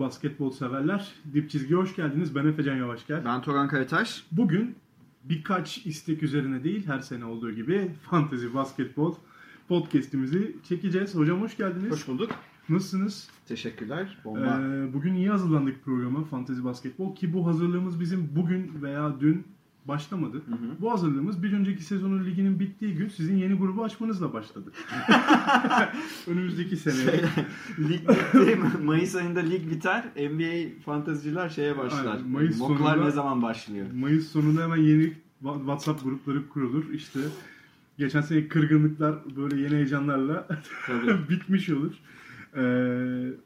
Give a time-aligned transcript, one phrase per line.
[0.00, 1.12] Merhaba basketbol severler.
[1.34, 2.34] Dip çizgiye hoş geldiniz.
[2.34, 3.24] Ben Efecan Yavaşgel.
[3.24, 4.24] Ben Toran Karataş.
[4.32, 4.74] Bugün
[5.24, 9.14] birkaç istek üzerine değil her sene olduğu gibi Fantezi Basketbol
[9.68, 11.14] podcast'imizi çekeceğiz.
[11.14, 11.92] Hocam hoş geldiniz.
[11.92, 12.30] Hoş bulduk.
[12.68, 13.30] Nasılsınız?
[13.48, 14.18] Teşekkürler.
[14.24, 14.60] Bomba.
[14.60, 19.46] Ee, bugün iyi hazırlandık programa Fantezi Basketbol ki bu hazırlığımız bizim bugün veya dün
[19.88, 20.42] başlamadı.
[20.80, 24.72] Bu hazırlığımız bir önceki sezonun liginin bittiği gün sizin yeni grubu açmanızla başladı.
[26.26, 27.20] Önümüzdeki sene.
[27.78, 28.58] lig bitti.
[28.84, 30.04] Mayıs ayında lig biter.
[30.16, 32.14] NBA fanteziciler şeye başlar.
[32.16, 33.86] Aynen, Mayıs Moklar sonunda- ne zaman başlıyor?
[33.94, 36.84] Mayıs sonunda hemen yeni WhatsApp grupları kurulur.
[36.92, 37.20] İşte
[37.98, 40.46] geçen sene kırgınlıklar böyle yeni heyecanlarla
[41.30, 41.92] bitmiş olur.
[42.56, 42.62] Ee,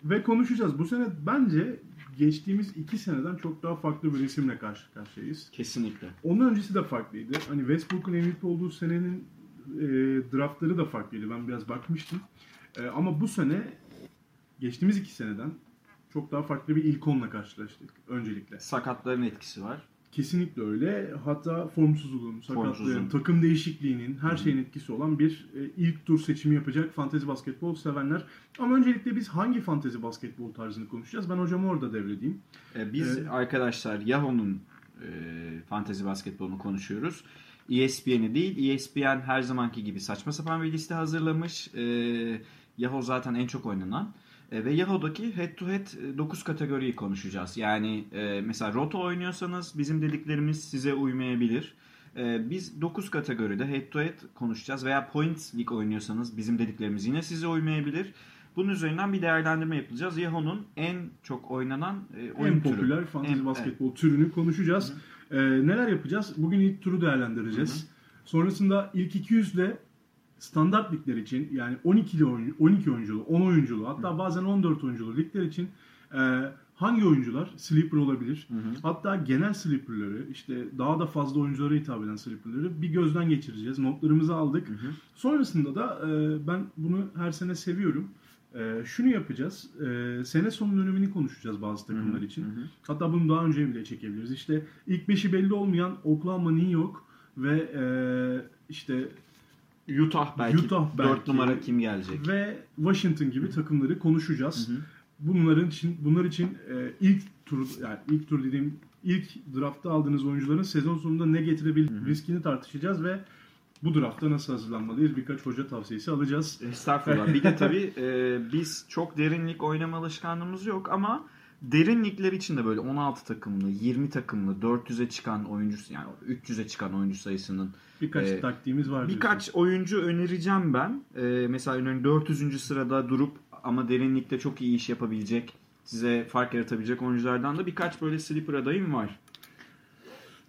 [0.05, 0.79] ve konuşacağız.
[0.79, 1.77] Bu sene bence
[2.19, 5.51] geçtiğimiz iki seneden çok daha farklı bir resimle karşı karşıyayız.
[5.53, 6.09] Kesinlikle.
[6.25, 7.39] Onun öncesi de farklıydı.
[7.49, 9.25] Hani Westbrook'un MVP olduğu senenin
[9.79, 9.87] e,
[10.33, 11.31] draftları da farklıydı.
[11.31, 12.21] Ben biraz bakmıştım.
[12.79, 13.63] E, ama bu sene
[14.61, 15.51] geçtiğimiz iki seneden
[16.13, 18.61] çok daha farklı bir ilk onla karşılaştık öncelikle.
[18.61, 19.83] Sakatların etkisi var.
[20.15, 21.11] Kesinlikle öyle.
[21.25, 26.95] Hatta formsuzluğun, sakatlığın, takım değişikliğinin her şeyin etkisi olan bir e, ilk tur seçimi yapacak
[26.95, 28.25] fantezi basketbol sevenler.
[28.59, 31.31] Ama öncelikle biz hangi fantezi basketbol tarzını konuşacağız?
[31.31, 32.41] Ben hocamı orada devredeyim.
[32.77, 33.29] Ee, biz Evet.
[33.31, 34.61] arkadaşlar Yahoo'nun
[35.03, 35.09] e,
[35.69, 37.25] fantezi basketbolunu konuşuyoruz.
[37.71, 38.71] ESPN'i değil.
[38.71, 41.75] ESPN her zamanki gibi saçma sapan bir liste hazırlamış.
[41.75, 41.85] E,
[42.79, 44.15] Yahoo zaten en çok oynanan.
[44.53, 47.57] E, ve Yahoo'daki head to head 9 kategoriyi konuşacağız.
[47.57, 51.75] Yani e, mesela Roto oynuyorsanız bizim dediklerimiz size uymayabilir.
[52.17, 54.85] E, biz 9 kategoride head to head konuşacağız.
[54.85, 58.13] Veya Point League oynuyorsanız bizim dediklerimiz yine size uymayabilir.
[58.57, 60.19] Bunun üzerinden bir değerlendirme yapacağız.
[60.19, 62.75] Yahoo'nun en çok oynanan e, oyun en türü.
[62.75, 64.93] popüler fantezi En- basketbol türünü konuşacağız.
[65.31, 66.35] Ee, neler yapacağız?
[66.37, 67.87] Bugün ilk turu değerlendireceğiz.
[68.25, 69.77] Sonrasında ilk 200 ile
[70.45, 75.43] standart ligler için yani 12'li oyun, 12 oyunculu, 10 oyunculu hatta bazen 14 oyunculu ligler
[75.43, 75.69] için
[76.15, 78.49] e, hangi oyuncular sleeper olabilir?
[78.83, 83.79] Hatta genel sleeperları işte daha da fazla oyunculara hitap eden sleeperları bir gözden geçireceğiz.
[83.79, 84.69] Notlarımızı aldık.
[85.15, 88.09] Sonrasında da e, ben bunu her sene seviyorum.
[88.55, 89.71] E, şunu yapacağız.
[89.81, 92.45] E, sene sonu dönemini konuşacağız bazı takımlar için.
[92.83, 94.33] Hatta bunu daha önce bile çekebiliriz.
[94.33, 96.97] İşte ilk beşi belli olmayan Oklahoma, New York
[97.37, 97.85] ve e,
[98.69, 99.09] işte
[99.89, 100.59] Utah belki.
[100.59, 101.31] Utah 4 belki.
[101.31, 102.29] numara kim gelecek?
[102.29, 104.71] ve Washington gibi takımları konuşacağız.
[105.19, 110.63] Bunların için bunlar için e, ilk tur yani ilk tur dediğim ilk draftta aldığınız oyuncuların
[110.63, 113.21] sezon sonunda ne getirebilir riskini tartışacağız ve
[113.83, 116.61] bu drafta nasıl hazırlanmalıyız birkaç hoca tavsiyesi alacağız.
[116.71, 117.35] Estağfurullah.
[117.35, 121.25] Bir de tabii e, biz çok derinlik oynama alışkanlığımız yok ama
[121.73, 127.19] derinlikler için de böyle 16 takımlı, 20 takımlı, 400'e çıkan oyuncusu yani 300'e çıkan oyuncu
[127.19, 127.71] sayısının
[128.01, 129.09] Birkaç Ee, taktiğimiz var.
[129.09, 131.03] birkaç oyuncu önereceğim ben.
[131.17, 132.59] E, mesela örneğin 400.
[132.65, 135.55] sırada durup ama derinlikte çok iyi iş yapabilecek,
[135.85, 139.21] size fark yaratabilecek oyunculardan da birkaç böyle sleeper adayım var.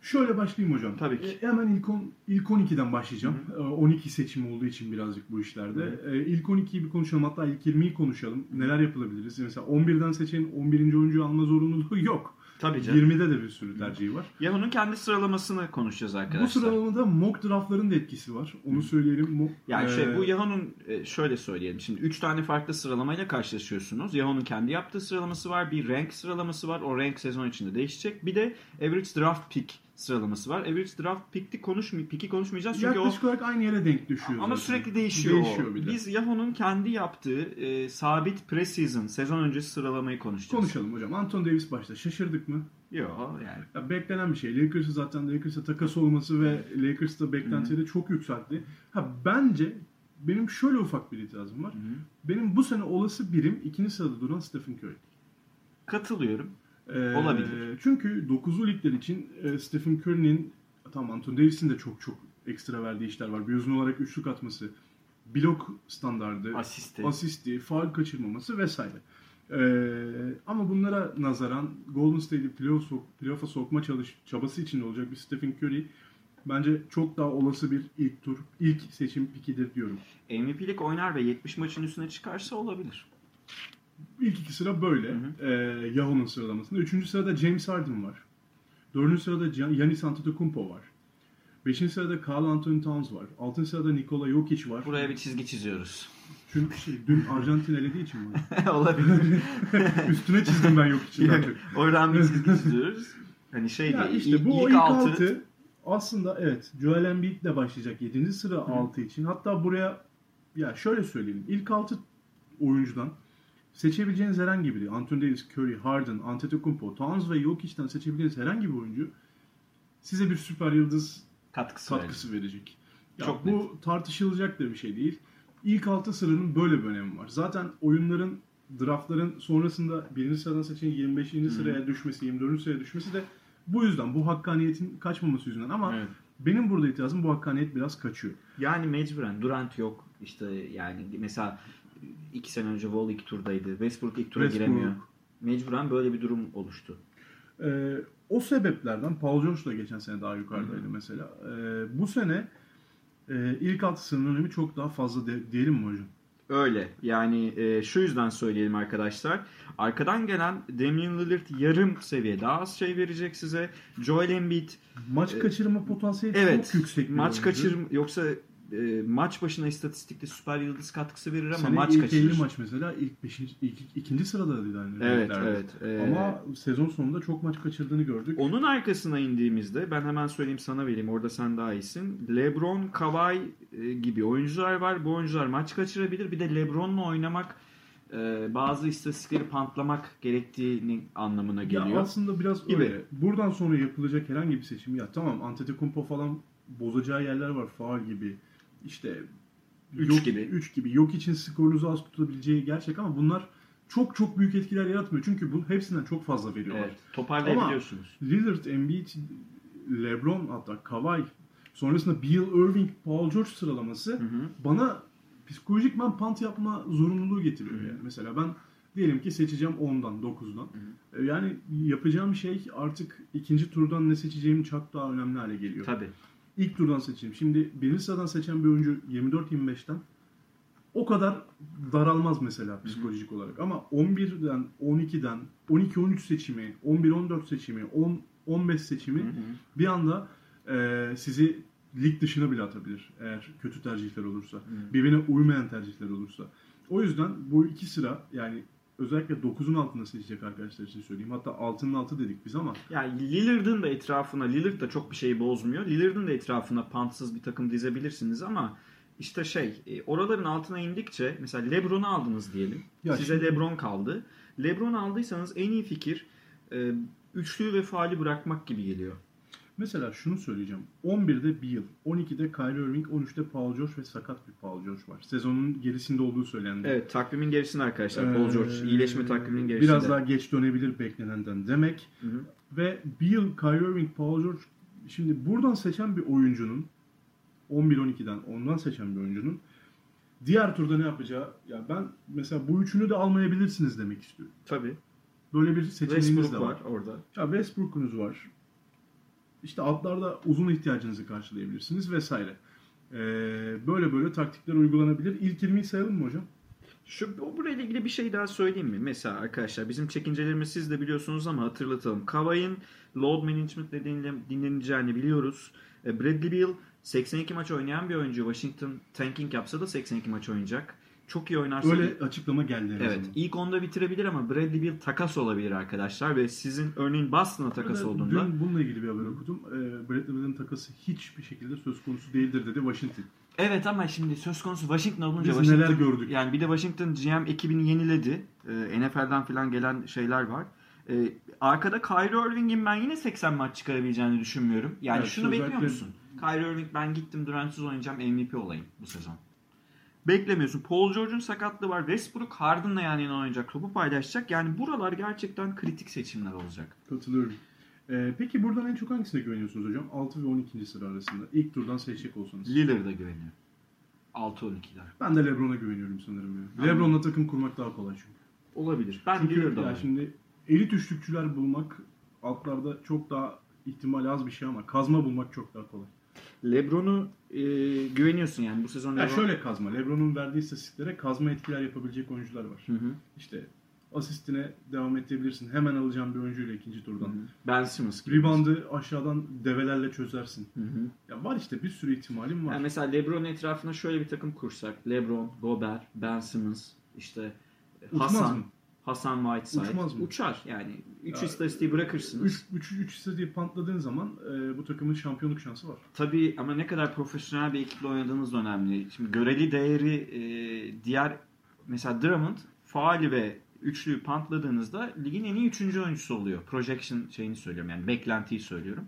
[0.06, 0.98] Şöyle başlayayım hocam.
[0.98, 1.28] Tabii ki.
[1.42, 3.36] E, hemen ilk, on, ilk 12'den başlayacağım.
[3.58, 6.00] E, 12 seçimi olduğu için birazcık bu işlerde.
[6.12, 7.24] E, ilk 12'yi bir konuşalım.
[7.24, 8.48] Hatta ilk 20'yi konuşalım.
[8.54, 9.40] Neler yapılabiliriz?
[9.40, 10.94] Mesela 11'den seçenin 11.
[10.94, 12.36] oyuncuyu alma zorunluluğu yok.
[12.60, 13.00] Tabii canım.
[13.12, 14.26] 20'de de bir sürü tercihi var.
[14.40, 16.46] Yahoo'nun kendi sıralamasını konuşacağız arkadaşlar.
[16.64, 18.54] Bu sıralamada mock draftların da etkisi var.
[18.66, 19.26] Onu söyleyelim.
[19.26, 21.80] Mo- Yani şey e, bu Yahoo'nun e, şöyle söyleyelim.
[21.80, 24.14] Şimdi 3 tane farklı sıralamayla karşılaşıyorsunuz.
[24.16, 25.72] Yahoo'nun kendi yaptığı sıralaması var.
[25.72, 26.82] Bir rank sıralaması var.
[26.82, 28.26] O rank sezon içinde değişecek.
[28.26, 30.62] Bir de average draft pick sıralaması var.
[30.62, 34.40] Average draft pick'i konuşmay pick'i konuşmayacağız çünkü yaklaşık olarak aynı yere denk düşüyor.
[34.40, 34.68] o ama zaten.
[34.68, 35.36] sürekli değişiyor.
[35.44, 35.76] Değişiyor o.
[35.76, 35.92] bir de.
[35.92, 40.62] Biz Yahoo'nun kendi yaptığı e, sabit preseason sezon öncesi sıralamayı konuşacağız.
[40.62, 41.14] Konuşalım hocam.
[41.14, 41.96] Anton Davis başta.
[41.96, 42.66] Şaşırdık mı?
[42.92, 43.64] Yok yani.
[43.76, 44.58] Ya beklenen bir şey.
[44.64, 48.64] Lakers'ı zaten Lakers'a takas olması ve Lakers'ta beklentileri de çok yükseltti.
[48.92, 49.74] Ha bence
[50.20, 51.74] benim şöyle ufak bir itirazım var.
[52.24, 54.96] Benim bu sene olası birim ikinci sırada duran Stephen Curry.
[55.86, 56.50] Katılıyorum.
[56.94, 57.80] Ee, Olabilir.
[57.84, 60.54] Çünkü 9'lu ligler için e, Stephen Curry'nin
[60.92, 62.18] tamam Anthony Davis'in de çok çok
[62.48, 63.48] ekstra verdiği işler var.
[63.48, 64.70] Bir uzun olarak üçlük atması,
[65.36, 67.08] blok standardı, Asisti.
[67.08, 68.94] asisti, faul kaçırmaması vesaire.
[69.52, 69.58] Ee,
[70.48, 75.54] ama bunlara nazaran Golden State'i playoff sok, playoff'a sokma çalış, çabası içinde olacak bir Stephen
[75.62, 75.86] Curry
[76.46, 80.00] bence çok daha olası bir ilk tur, ilk seçim pikidir diyorum.
[80.30, 83.06] MVP'lik oynar ve 70 maçın üstüne çıkarsa olabilir.
[84.22, 85.16] İlk iki sıra böyle.
[85.42, 85.50] Ee,
[85.94, 86.80] Yahoo'nun sıralamasında.
[86.80, 88.24] Üçüncü sırada James Harden var.
[88.94, 90.82] Dördüncü sırada Giannis Antetokounmpo var.
[91.66, 91.78] 5.
[91.78, 93.26] sırada Carl Anthony Towns var.
[93.40, 93.66] 6.
[93.66, 94.86] sırada Nikola Jokic var.
[94.86, 96.10] Buraya bir çizgi çiziyoruz.
[96.54, 98.28] Çünkü şey, dün Arjantin elediği için mi?
[98.72, 99.42] Olabilir.
[100.10, 101.32] Üstüne çizdim ben Jokic'i.
[101.76, 103.08] Oradan bir çizgi çiziyoruz.
[103.52, 105.44] Hani şey Ya değil, işte ilk, bu ilk ilk altı, altı
[105.86, 108.34] aslında evet Joel Embiid de başlayacak 7.
[108.34, 109.24] sıra 6 için.
[109.24, 110.02] Hatta buraya
[110.56, 111.44] ya şöyle söyleyeyim.
[111.48, 112.00] İlk 6
[112.60, 113.10] oyuncudan
[113.76, 119.10] seçebileceğiniz herhangi biri Anthony Davis, Curry, Harden, Antetokounmpo, Towns ve Jokic'ten seçebileceğiniz herhangi bir oyuncu
[120.02, 122.78] size bir süper yıldız katkısı, katkısı verecek.
[123.18, 125.20] Ya Çok bu tartışılacak da bir şey değil.
[125.64, 127.28] İlk 6 sıranın böyle bir önemi var.
[127.28, 128.40] Zaten oyunların
[128.80, 131.30] draftların sonrasında birinci sıradan seçen 25.
[131.30, 132.62] sıraya düşmesi, 24.
[132.62, 133.24] sıraya düşmesi de
[133.68, 134.14] bu yüzden.
[134.14, 135.70] Bu hakkaniyetin kaçmaması yüzünden.
[135.70, 136.10] Ama Evet.
[136.40, 138.34] benim burada itirazım bu hakkaniyet biraz kaçıyor.
[138.60, 140.06] Yani mecburen Durant yok.
[140.22, 141.60] İşte yani mesela
[142.34, 143.70] iki sene önce Wall ilk turdaydı.
[143.70, 144.70] Westbrook ilk tura Westbrook.
[144.76, 144.96] giremiyor.
[145.42, 146.98] Mecburen böyle bir durum oluştu.
[147.64, 147.96] Ee,
[148.30, 151.30] o sebeplerden Paul George da geçen sene daha yukarıdaydı mesela.
[151.44, 152.48] Ee, bu sene
[153.30, 156.06] e, ilk 6 sıranın önemi çok daha fazla de- diyelim mi hocam?
[156.50, 156.90] Öyle.
[157.02, 159.40] Yani e, şu yüzden söyleyelim arkadaşlar.
[159.78, 163.70] Arkadan gelen Damian Lillard yarım seviye daha az şey verecek size.
[164.02, 164.70] Joel Embiid
[165.14, 167.42] Maç Ee, kaçırma potansiyeli evet çok yüksek maç oyuncu.
[167.44, 168.22] kaçır yoksa
[168.72, 172.30] e, maç başına istatistikte süper yıldız katkısı verir ama Sene maç ilk kaçırır.
[172.32, 173.40] 50 maç mesela ilk 5.
[173.40, 174.96] ilk ikinci sıradaydı yani.
[175.02, 175.66] Evet, evet.
[175.82, 178.40] Ee, Ama sezon sonunda çok maç kaçırdığını gördük.
[178.40, 182.28] Onun arkasına indiğimizde ben hemen söyleyeyim sana vereyim orada sen daha iyisin.
[182.36, 183.42] LeBron, Kawhi
[183.82, 185.06] e, gibi oyuncular var.
[185.06, 186.32] Bu oyuncular maç kaçırabilir.
[186.32, 187.56] Bir de LeBron'la oynamak
[188.14, 192.02] e, bazı istatistikleri pantlamak gerektiğini anlamına Ya geliyor.
[192.02, 192.84] aslında biraz Gibi.
[192.84, 193.02] öyle.
[193.12, 196.40] Buradan sonra yapılacak herhangi bir seçim ya tamam Antetokounmpo falan
[196.80, 197.68] bozacağı yerler var.
[197.78, 198.36] Faal gibi.
[198.86, 199.24] İşte
[199.98, 200.40] Üç yok, gibi.
[200.40, 200.94] 3 gibi.
[200.94, 203.50] Yok için skorunuzu az tutabileceği gerçek ama bunlar
[203.90, 205.26] çok çok büyük etkiler yaratmıyor.
[205.26, 206.84] Çünkü bu hepsinden çok fazla veriyorlar.
[206.86, 208.18] Evet, toparlayabiliyorsunuz.
[208.24, 209.08] Lillard, Embiid,
[210.04, 211.24] LeBron hatta Kawhi
[211.74, 214.50] sonrasında Bill Irving, Paul George sıralaması Hı hı.
[214.66, 215.04] bana
[215.48, 218.00] psikolojikman pant yapma zorunluluğu getiriyor yani.
[218.04, 218.56] Mesela ben
[218.96, 220.68] diyelim ki seçeceğim 10'dan 9'dan.
[221.18, 225.86] E, Yani yapacağım şey artık ikinci turdan ne seçeceğim çok daha önemli hale geliyor.
[225.86, 226.10] Tabii.
[226.58, 227.36] İlk turdan seçeyim.
[227.36, 229.98] Şimdi birinci sıradan seçen bir oyuncu 24-25'ten
[230.94, 231.42] o kadar
[231.92, 233.60] daralmaz mesela psikolojik olarak.
[233.60, 237.82] Ama 11'den, 12'den, 12-13 seçimi, 11-14 seçimi,
[238.48, 239.32] 10-15 seçimi Hı hı.
[239.78, 240.28] bir anda
[240.70, 241.64] e, sizi
[241.96, 243.10] lig dışına bile atabilir.
[243.20, 244.58] Eğer kötü tercihler olursa.
[244.94, 246.44] Birbirine uymayan tercihler olursa.
[246.90, 248.64] O yüzden bu iki sıra yani
[248.98, 251.32] özellikle 9'un altında seçecek arkadaşlar için söyleyeyim.
[251.32, 255.40] Hatta altının altı dedik biz ama Yani Lillard'ın da etrafına, Lillard da çok bir şey
[255.40, 255.86] bozmuyor.
[255.86, 258.78] Lillard'ın da etrafına pantsız bir takım dizebilirsiniz ama
[259.20, 262.84] işte şey, e, oraların altına indikçe mesela LeBron'u aldınız diyelim.
[263.04, 264.26] Ya Size şimdi- LeBron kaldı.
[264.64, 266.26] LeBron aldıysanız en iyi fikir
[266.72, 266.92] e,
[267.34, 269.16] üçlü ve faali bırakmak gibi geliyor.
[269.78, 270.84] Mesela şunu söyleyeceğim.
[271.06, 275.18] 11'de Beal, 12'de Kyrie Irving, 13'te Paul George ve sakat bir Paul George var.
[275.22, 276.88] Sezonun gerisinde olduğu söylendi.
[276.88, 278.34] Evet, takvimin gerisinde arkadaşlar.
[278.34, 279.92] Paul George Ee, iyileşme takviminin gerisinde.
[279.92, 282.08] Biraz daha geç dönebilir beklenenden demek.
[282.22, 282.42] Hı hı.
[282.78, 284.60] Ve Beal, Kyrie Irving, Paul George
[285.08, 286.86] şimdi buradan seçen bir oyuncunun
[287.72, 289.60] 11-12'den ondan seçen bir oyuncunun
[290.46, 294.56] diğer turda ne yapacağı ya ben mesela bu üçünü de almayabilirsiniz demek istiyorum.
[294.66, 294.94] Tabii.
[295.54, 296.82] Böyle bir seçeneğiniz Westbrook de var var.
[296.86, 297.12] orada.
[297.36, 298.52] Ya Westbrook'unuz var.
[299.66, 302.56] İşte altlarda uzun ihtiyacınızı karşılayabilirsiniz vesaire.
[303.12, 303.18] Ee,
[303.88, 305.42] böyle böyle taktikler uygulanabilir.
[305.42, 306.44] İlk 20'yi sayalım mı hocam?
[307.06, 309.00] Şu o burayla ilgili bir şey daha söyleyeyim mi?
[309.00, 312.26] Mesela arkadaşlar bizim çekincelerimiz siz de biliyorsunuz ama hatırlatalım.
[312.26, 312.78] Kawhi'nin
[313.18, 315.72] load management nedeniyle dinleneceğini biliyoruz.
[316.06, 318.54] E, Bradley Beal 82 maç oynayan bir oyuncu.
[318.54, 320.96] Washington tanking yapsa da 82 maç oynayacak.
[321.28, 323.12] Çok iyi oynarsa Öyle açıklama geldi Evet.
[323.12, 323.32] azından.
[323.36, 328.06] ilk onda bitirebilir ama Bradley Beal takas olabilir arkadaşlar ve sizin örneğin Boston'a takas Dün
[328.08, 329.60] olduğunda bununla ilgili bir haber okudum.
[329.68, 333.24] Ee, Bradley Beal'ın takası hiçbir şekilde söz konusu değildir dedi Washington.
[333.58, 336.32] Evet ama şimdi söz konusu Washington olunca Biz Washington, neler gördük.
[336.32, 338.46] Yani bir de Washington GM ekibini yeniledi.
[338.70, 340.66] Ee, NFL'den falan gelen şeyler var.
[341.10, 344.96] Ee, arkada Kyrie Irving'in ben yine 80 maç çıkarabileceğini düşünmüyorum.
[345.02, 346.08] Yani Evet, şunu bekliyor musun?
[346.40, 349.34] Kyrie Irving ben gittim Durant'sız oynayacağım MVP olayım bu sezon.
[350.28, 350.82] Beklemiyorsun.
[350.82, 352.00] Paul George'un sakatlığı var.
[352.00, 353.72] Westbrook Harden'la yan yana oynayacak.
[353.72, 354.52] Topu paylaşacak.
[354.52, 356.98] Yani buralar gerçekten kritik seçimler olacak.
[357.10, 357.54] Katılıyorum.
[358.10, 360.06] Ee, peki buradan en çok hangisine güveniyorsunuz hocam?
[360.14, 360.86] 6 ve 12.
[360.86, 361.46] sıra arasında.
[361.54, 362.76] İlk turdan seçecek olsanız.
[362.76, 363.52] Lillard'a güveniyor.
[364.34, 365.06] 6-12'ler.
[365.22, 366.64] Ben de LeBron'a güveniyorum sanırım ya.
[366.78, 366.88] Anladım.
[366.88, 368.40] LeBron'la takım kurmak daha kolay çünkü.
[368.76, 369.24] Olabilir.
[369.26, 370.34] Ben Çünkü Lillard'a ya şimdi
[370.68, 371.98] elit üçlükçüler bulmak
[372.44, 376.08] altlarda çok daha ihtimali az bir şey ama kazma bulmak çok daha kolay.
[376.64, 377.62] LeBron'u e,
[378.08, 379.36] güveniyorsun yani bu sezon Ya LeBron...
[379.36, 379.90] şöyle kazma.
[379.90, 382.84] LeBron'un verdiği istatistiklere kazma etkiler yapabilecek oyuncular var.
[382.86, 383.12] Hı hı.
[383.38, 383.66] İşte
[384.16, 385.70] Asistine devam edebilirsin.
[385.70, 387.34] Hemen alacağım bir oyuncuyla ikinci turdan.
[387.68, 388.38] Ben Simmons gibi.
[388.38, 390.68] Rebound'ı aşağıdan develerle çözersin.
[390.74, 391.10] Hı hı.
[391.30, 392.74] Ya var işte bir sürü ihtimalim var.
[392.74, 395.08] Yani mesela LeBron etrafına şöyle bir takım kursak.
[395.10, 397.52] LeBron, Gobert, Ben Simmons, işte
[398.18, 398.64] Hasan?
[399.04, 399.82] Hasan Whiteside.
[399.82, 400.24] Uçmaz mı?
[400.24, 400.92] Uçar yani.
[401.26, 402.66] 3 Ya, istatistiği bırakırsınız.
[402.74, 405.96] 3 3 3 istatistiği pantladığın zaman e, bu takımın şampiyonluk şansı var.
[406.14, 409.08] Tabii ama ne kadar profesyonel bir ekiple oynadığınız önemli.
[409.12, 411.38] Şimdi göreli değeri e, diğer
[411.88, 416.64] mesela Drummond faali ve üçlüyü pantladığınızda ligin en iyi üçüncü oyuncusu oluyor.
[416.64, 419.06] Projection şeyini söylüyorum yani beklentiyi söylüyorum.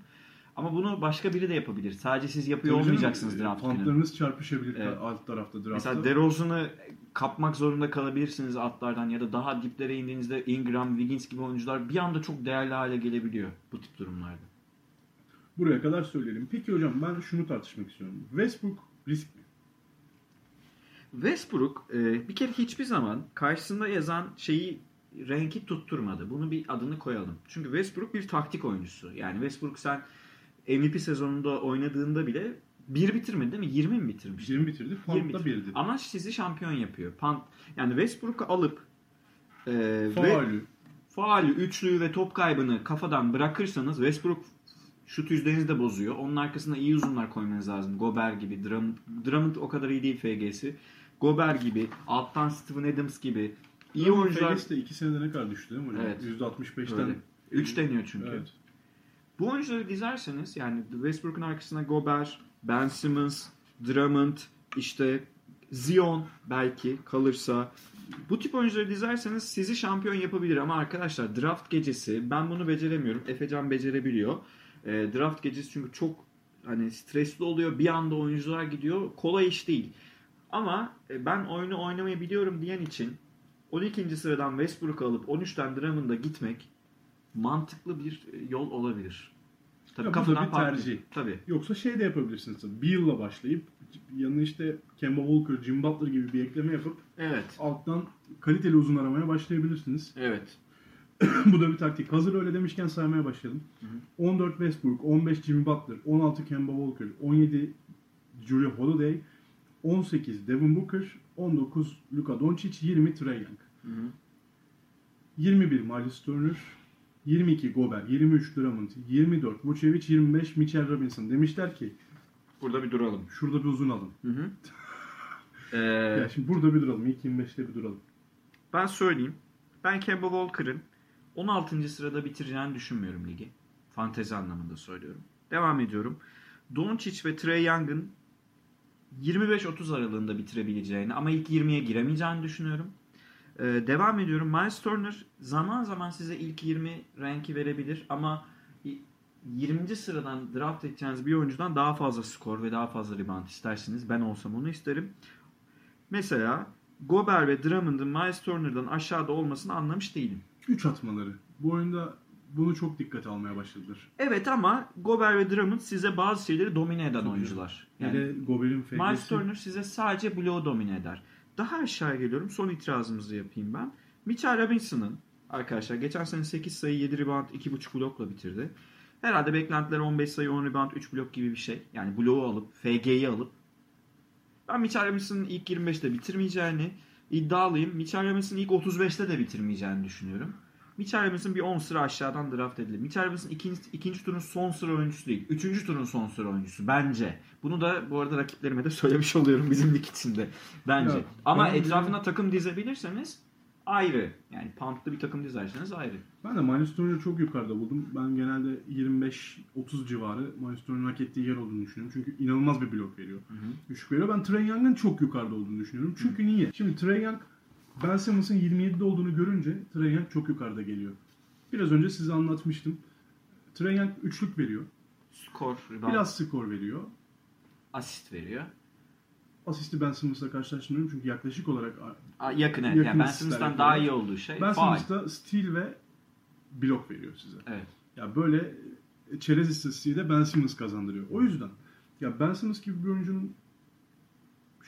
[0.58, 1.92] Ama bunu başka biri de yapabilir.
[1.92, 3.76] Sadece siz yapıyor Tabii canım, olmayacaksınız e, draft günü.
[3.76, 4.98] Pantlarınız çarpışabilir Evet.
[5.02, 5.74] alt tarafta draftta.
[5.74, 6.70] Mesela DeRozan'ı
[7.14, 12.22] kapmak zorunda kalabilirsiniz altlardan ya da daha diplere indiğinizde Ingram, Wiggins gibi oyuncular bir anda
[12.22, 14.42] çok değerli hale gelebiliyor bu tip durumlarda.
[15.58, 16.48] Buraya kadar söyleyelim.
[16.52, 18.24] Peki hocam ben şunu tartışmak istiyorum.
[18.30, 19.42] Westbrook risk mi?
[21.12, 24.80] Westbrook e, bir kere hiçbir zaman karşısında yazan şeyi
[25.18, 26.30] renki tutturmadı.
[26.30, 27.36] Bunu bir adını koyalım.
[27.48, 29.12] Çünkü Westbrook bir taktik oyuncusu.
[29.14, 30.02] Yani Westbrook sen
[30.68, 32.54] MVP sezonunda oynadığında bile
[32.88, 33.70] bir bitirmedi değil mi?
[33.72, 34.50] 20 mi bitirmiş?
[34.50, 34.90] 20 bitirdi.
[34.90, 35.46] 20 Pant'ta bitirdi.
[35.46, 35.72] birdi.
[35.76, 37.12] Amaç sizi şampiyon yapıyor.
[37.14, 37.44] Pant,
[37.78, 38.80] yani Westbrook'u alıp
[39.68, 40.66] e, ve Faulü.
[41.10, 44.46] faali, üçlüyü ve top kaybını kafadan bırakırsanız Westbrook
[45.08, 46.16] şut yüzdenizi de bozuyor.
[46.16, 47.98] Onun arkasına iyi uzunlar koymanız lazım.
[47.98, 48.64] Gobert gibi.
[48.64, 50.76] Drummond, Drummond o kadar iyi değil FG'si.
[51.22, 51.88] Gobert gibi.
[52.08, 53.56] Alttan Steven Adams gibi.
[53.94, 54.48] iyi oyuncular.
[54.48, 56.06] Fergus de 2 senede ne kadar düştü değil mi hocam?
[56.06, 56.24] Evet.
[56.24, 57.00] %65'ten.
[57.00, 57.16] Öyle.
[57.52, 58.30] 3 deniyor çünkü.
[58.30, 58.54] Evet.
[59.40, 63.48] Bu oyuncuları dizerseniz yani Westbrook'un arkasına Gobert, Ben Simmons,
[63.88, 64.38] Drummond,
[64.78, 65.24] işte
[65.72, 67.72] Zion belki kalırsa
[68.30, 73.24] bu tip oyuncuları dizerseniz sizi şampiyon yapabilir ama arkadaşlar draft gecesi ben bunu beceremiyorum.
[73.28, 74.38] Efecan becerebiliyor.
[74.86, 76.26] E, draft gecesi çünkü çok
[76.66, 77.80] hani stresli oluyor.
[77.80, 79.16] Bir anda oyuncular gidiyor.
[79.16, 79.94] Kolay iş değil.
[80.52, 83.18] Ama e, ben oyunu oynamayı biliyorum diyen için
[83.72, 84.18] 12.
[84.18, 86.70] sıradan Westbrook'u alıp 13'ten Drummond'a gitmek
[87.38, 89.32] mantıklı bir e, yol olabilir.
[89.96, 90.76] Tabii Ya bu da kafadan bir farklı.
[90.78, 90.98] tercih.
[91.12, 91.40] Tabii.
[91.48, 92.82] Yoksa şey de yapabilirsiniz.
[92.82, 93.64] Bir yılla başlayıp
[94.16, 97.46] yanına işte Kemba Walker, Jim Butler gibi bir ekleme yapıp Evet.
[97.60, 98.06] alttan
[98.40, 100.14] kaliteli uzun aramaya başlayabilirsiniz.
[100.18, 100.58] Evet.
[101.46, 102.12] Bu da bir taktik.
[102.14, 103.62] Hazır öyle demişken saymaya başlayalım.
[104.18, 107.74] 14 Westbrook, 15 Jimmy Butler, 16 Kemba Walker, 17
[108.46, 109.18] Julia Holiday,
[109.84, 113.58] 18 Devin Booker, 19 Luka Doncic, 20 Trae Young.
[113.82, 114.06] Hı hı.
[115.38, 116.58] 21 Miles Turner,
[117.28, 121.30] 22 Gobert, 23 Drummond, 24 Vucevic, 25 Mitchell Robinson.
[121.30, 121.94] Demişler ki
[122.62, 123.22] Burada bir duralım.
[123.40, 124.10] şurada bir uzun alın.
[124.22, 124.50] Hı hı.
[125.74, 125.78] Ee,
[126.22, 127.06] Ya şimdi burada bir duralım.
[127.08, 128.00] İlk 25'te bir duralım.
[128.74, 129.36] ben söyleyeyim.
[129.84, 130.82] Ben Kemba Walker'ın
[131.36, 131.90] 16.
[131.90, 133.50] sırada bitireceğini düşünmüyorum ligi.
[133.96, 135.22] Fantezi anlamında söylüyorum.
[135.52, 136.18] Devam ediyorum.
[136.76, 138.12] Doncic ve Trey Young'ın
[139.22, 142.88] 25-30 aralığında bitirebileceğini ama ilk 20'ye giremeyeceğini düşünüyorum.
[143.60, 144.48] Ee, devam ediyorum.
[144.48, 148.46] Miles Turner zaman zaman size ilk 20 renki verebilir ama
[149.46, 149.96] 20.
[149.96, 154.10] sıradan draft edeceğiniz bir oyuncudan daha fazla skor ve daha fazla rebound istersiniz.
[154.10, 155.10] Ben olsam onu isterim.
[156.10, 156.68] Mesela
[157.06, 160.42] Gobert ve Drummond'ın Miles Turner'dan aşağıda olmasını anlamış değilim.
[160.68, 161.34] 3 atmaları.
[161.60, 162.14] Bu oyunda
[162.56, 163.98] bunu çok dikkate almaya başladılar.
[164.20, 167.30] Evet ama Gobert ve Drummond size bazı şeyleri domine eden Tabii.
[167.30, 167.88] oyuncular.
[168.00, 171.22] Yani, Hele Gobert'in Miles Turner size sadece bloğu domine eder.
[171.58, 172.50] Daha aşağı geliyorum.
[172.50, 173.92] Son itirazımızı yapayım ben.
[174.26, 178.70] Mitchell Robinson'ın arkadaşlar geçen sene 8 sayı 7 rebound 2.5 blokla bitirdi.
[179.22, 181.82] Herhalde beklentiler 15 sayı 10 rebound 3 blok gibi bir şey.
[181.94, 183.52] Yani bloğu alıp FG'yi alıp
[184.68, 186.92] ben Mitchell Robinson'ın ilk 25'te bitirmeyeceğini
[187.32, 187.96] iddialıyım.
[187.96, 190.54] Mitchell Robinson'ın ilk 35'te de bitirmeyeceğini düşünüyorum.
[190.98, 193.00] Mitchell Robinson bir 10 sıra aşağıdan draft edilir.
[193.00, 195.46] Mitchell Robinson ikinci, ikinci turun son sıra oyuncusu değil.
[195.50, 197.40] Üçüncü turun son sıra oyuncusu bence.
[197.64, 200.48] Bunu da bu arada rakiplerime de söylemiş oluyorum bizim lig içinde.
[200.88, 201.18] Bence.
[201.18, 203.40] Ya, Ama etrafına takım dizebilirseniz
[203.86, 204.32] ayrı.
[204.52, 206.18] Yani pumplı bir takım dizerseniz ayrı.
[206.44, 208.10] Ben de Miles Turner'ı çok yukarıda buldum.
[208.16, 212.12] Ben genelde 25-30 civarı Miles Turner'ın hak ettiği yer olduğunu düşünüyorum.
[212.14, 213.40] Çünkü inanılmaz bir blok veriyor.
[213.90, 214.30] Düşük veriyor.
[214.30, 216.16] Ben Trae Young'ın çok yukarıda olduğunu düşünüyorum.
[216.22, 216.72] Çünkü niye?
[216.74, 217.40] Şimdi Trae Young
[218.04, 221.12] Ben Simmons'ın 27'de olduğunu görünce Trae Young çok yukarıda geliyor.
[221.74, 222.98] Biraz önce size anlatmıştım.
[223.76, 224.84] Trae Young üçlük veriyor.
[225.32, 227.02] Skor, rebound, Biraz skor veriyor.
[227.94, 228.64] asist veriyor.
[229.68, 231.94] Asisti Ben Simmons'la karşılaştırmıyorum çünkü yaklaşık olarak
[232.40, 232.96] Aa, Yakın evet.
[232.98, 234.74] Yakın yani Ben Simmons'tan daha iyi olduğu şey Ben.
[234.74, 235.94] Simmons'ta steal ve
[236.72, 237.58] blok veriyor size.
[237.68, 237.88] Evet.
[238.16, 238.76] Ya böyle
[239.40, 241.26] çerez istatistiği de Ben Simmons kazandırıyor.
[241.32, 241.70] O yüzden
[242.22, 243.54] ya Ben Simmons gibi bir oyuncunun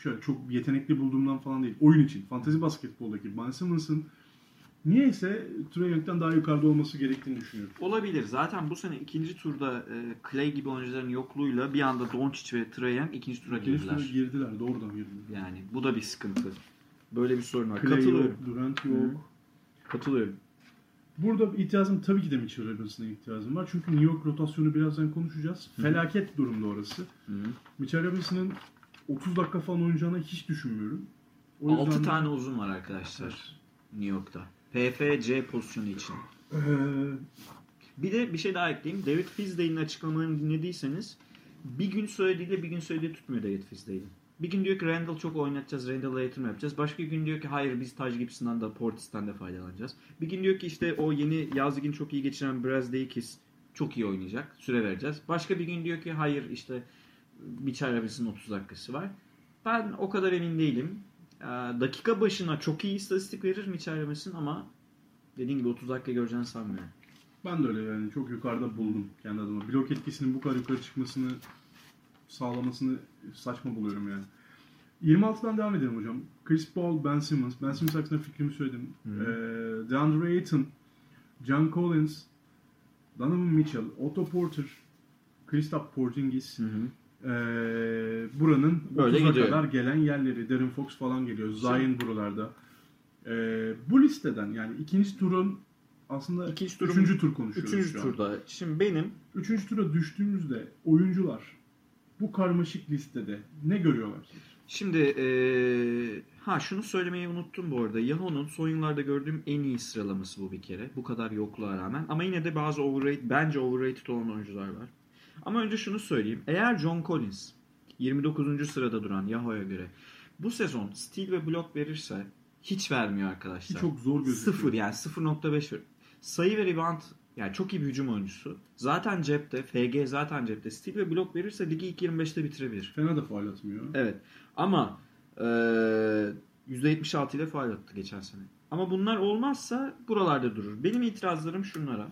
[0.04, 1.76] şöyle çok yetenekli bulduğumdan falan değil.
[1.82, 2.22] Oyun için.
[2.30, 4.04] Fantezi basketboldaki Ben Simmons'ın
[4.86, 7.74] niyeyse Trae Young'dan daha yukarıda olması gerektiğini düşünüyorum.
[7.80, 8.24] Olabilir.
[8.24, 12.94] Zaten bu sene ikinci turda e, Clay gibi oyuncuların yokluğuyla bir anda Doncic ve Trae
[12.94, 14.14] Young ikinci tura İkinci tura girdiler.
[14.14, 14.60] girdiler.
[14.60, 15.34] Doğrudan girdiler.
[15.34, 16.52] Yani bu da bir sıkıntı.
[17.12, 17.82] Böyle bir sorun var.
[17.82, 18.26] Clay Katılıyorum.
[18.26, 19.30] yok, Durant yok.
[19.88, 20.36] Katılıyorum.
[21.18, 23.70] Burada itirazım tabii ki de Mitchell Robinson'a itirazım var.
[23.72, 25.70] Çünkü New York rotasyonu birazdan konuşacağız.
[25.82, 27.02] Felaket durumda orası.
[27.26, 27.48] Hı hı.
[27.80, 28.52] Mitchell Robinson'ın
[29.10, 31.06] 30 dakika falan oynayacağını hiç düşünmüyorum.
[31.62, 33.56] O 6 yüzden- tane uzun var arkadaşlar
[33.94, 34.46] New York'ta.
[34.74, 36.16] PFC pozisyonu için.
[36.54, 36.58] Ee,
[37.98, 39.06] Bir de bir şey daha ekleyeyim.
[39.06, 41.18] David Fizdale'in açıklamalarını dinlediyseniz
[41.64, 44.08] bir gün söylediğiyle bir gün söylediği tutmuyor David Fizdale'in.
[44.40, 46.78] Bir gün diyor ki Randall çok oynatacağız, Randall'a yatırım yapacağız.
[46.78, 49.96] Başka gün diyor ki hayır biz Taj Gibson'dan da Portis'ten de faydalanacağız.
[50.22, 53.38] Bir gün diyor ki işte o yeni yaz ligini çok iyi geçiren Braz Deikis
[53.74, 54.56] çok iyi oynayacak.
[54.60, 55.22] Süre vereceğiz.
[55.28, 56.84] Başka bir gün diyor ki hayır işte
[57.60, 59.10] Mitchell Robinson'ın 30 dakikası var.
[59.66, 61.00] Ben o kadar emin değilim.
[61.42, 61.46] Ee,
[61.80, 64.68] dakika başına çok iyi istatistik verir Mitchell Robinson ama
[65.38, 66.88] dediğim gibi 30 dakika göreceğini sanmıyorum.
[67.46, 69.68] ben de öyle yani çok yukarıda buldum kendi adıma.
[69.68, 71.32] Blok etkisinin bu kadar yukarı çıkmasını
[72.28, 72.98] sağlamasını
[73.34, 74.24] saçma buluyorum yani.
[75.04, 76.22] 26'dan devam edelim hocam.
[76.46, 77.54] Chris Paul, Ben Simmons.
[77.62, 78.90] Ben Simmons hakkında fikrimi söyledim.
[79.06, 79.10] Ee,
[79.90, 80.66] DeAndre Ayton,
[81.48, 82.22] John Collins,
[83.20, 84.66] Donovan Mitchell, Otto Porter,
[85.48, 86.60] Kristaps Porzingis.
[86.60, 86.88] Hı hı.
[87.24, 87.28] Ee,
[88.40, 89.46] buranın Böyle 30'a gidiyor.
[89.46, 90.50] kadar gelen yerleri.
[90.50, 91.50] Darren Fox falan geliyor.
[91.54, 92.50] Zion buralarda.
[93.26, 95.60] Ee, bu listeden yani ikinci turun
[96.10, 98.04] aslında İkinci turun- üçüncü tur konuşuyoruz Üçüncü şu an.
[98.12, 98.36] turda.
[98.48, 101.42] Şimdi benim Üçüncü tura düştüğümüzde oyuncular
[102.20, 104.20] bu karmaşık listede ne görüyorlar?
[104.68, 108.00] Şimdi eee, ha şunu söylemeyi unuttum bu arada.
[108.00, 110.90] Yahoo'nun son yıllarda gördüğüm en iyi sıralaması bu bir kere.
[110.96, 112.06] Bu kadar yokluğa rağmen.
[112.10, 114.90] Ama yine de bazı overrated, bence overrated olan oyuncular var.
[115.46, 116.44] Ama önce şunu söyleyeyim.
[116.48, 117.52] Eğer John Collins
[118.00, 118.70] 29.
[118.72, 119.88] sırada duran Yahoo'ya göre
[120.40, 122.28] bu sezon steal ve blok verirse
[122.64, 123.82] hiç vermiyor arkadaşlar.
[123.82, 124.56] çok zor gözüküyor.
[124.58, 125.80] Sıfır yani 0.5 ver.
[126.22, 127.02] Sayı ve rebound
[127.38, 128.58] yani çok iyi bir hücum oyuncusu.
[128.76, 129.64] Zaten cepte.
[129.64, 130.72] FG zaten cepte.
[130.72, 132.92] Steal ve blok verirse ligi ilk 25'te bitirebilir.
[132.96, 133.84] Fena da faal atmıyor.
[133.94, 134.16] Evet.
[134.56, 135.00] Ama
[135.40, 136.34] eee
[136.70, 138.42] %76 ile faal attı geçen sene.
[138.72, 140.84] Ama bunlar olmazsa buralarda durur.
[140.84, 142.08] Benim itirazlarım şunlara.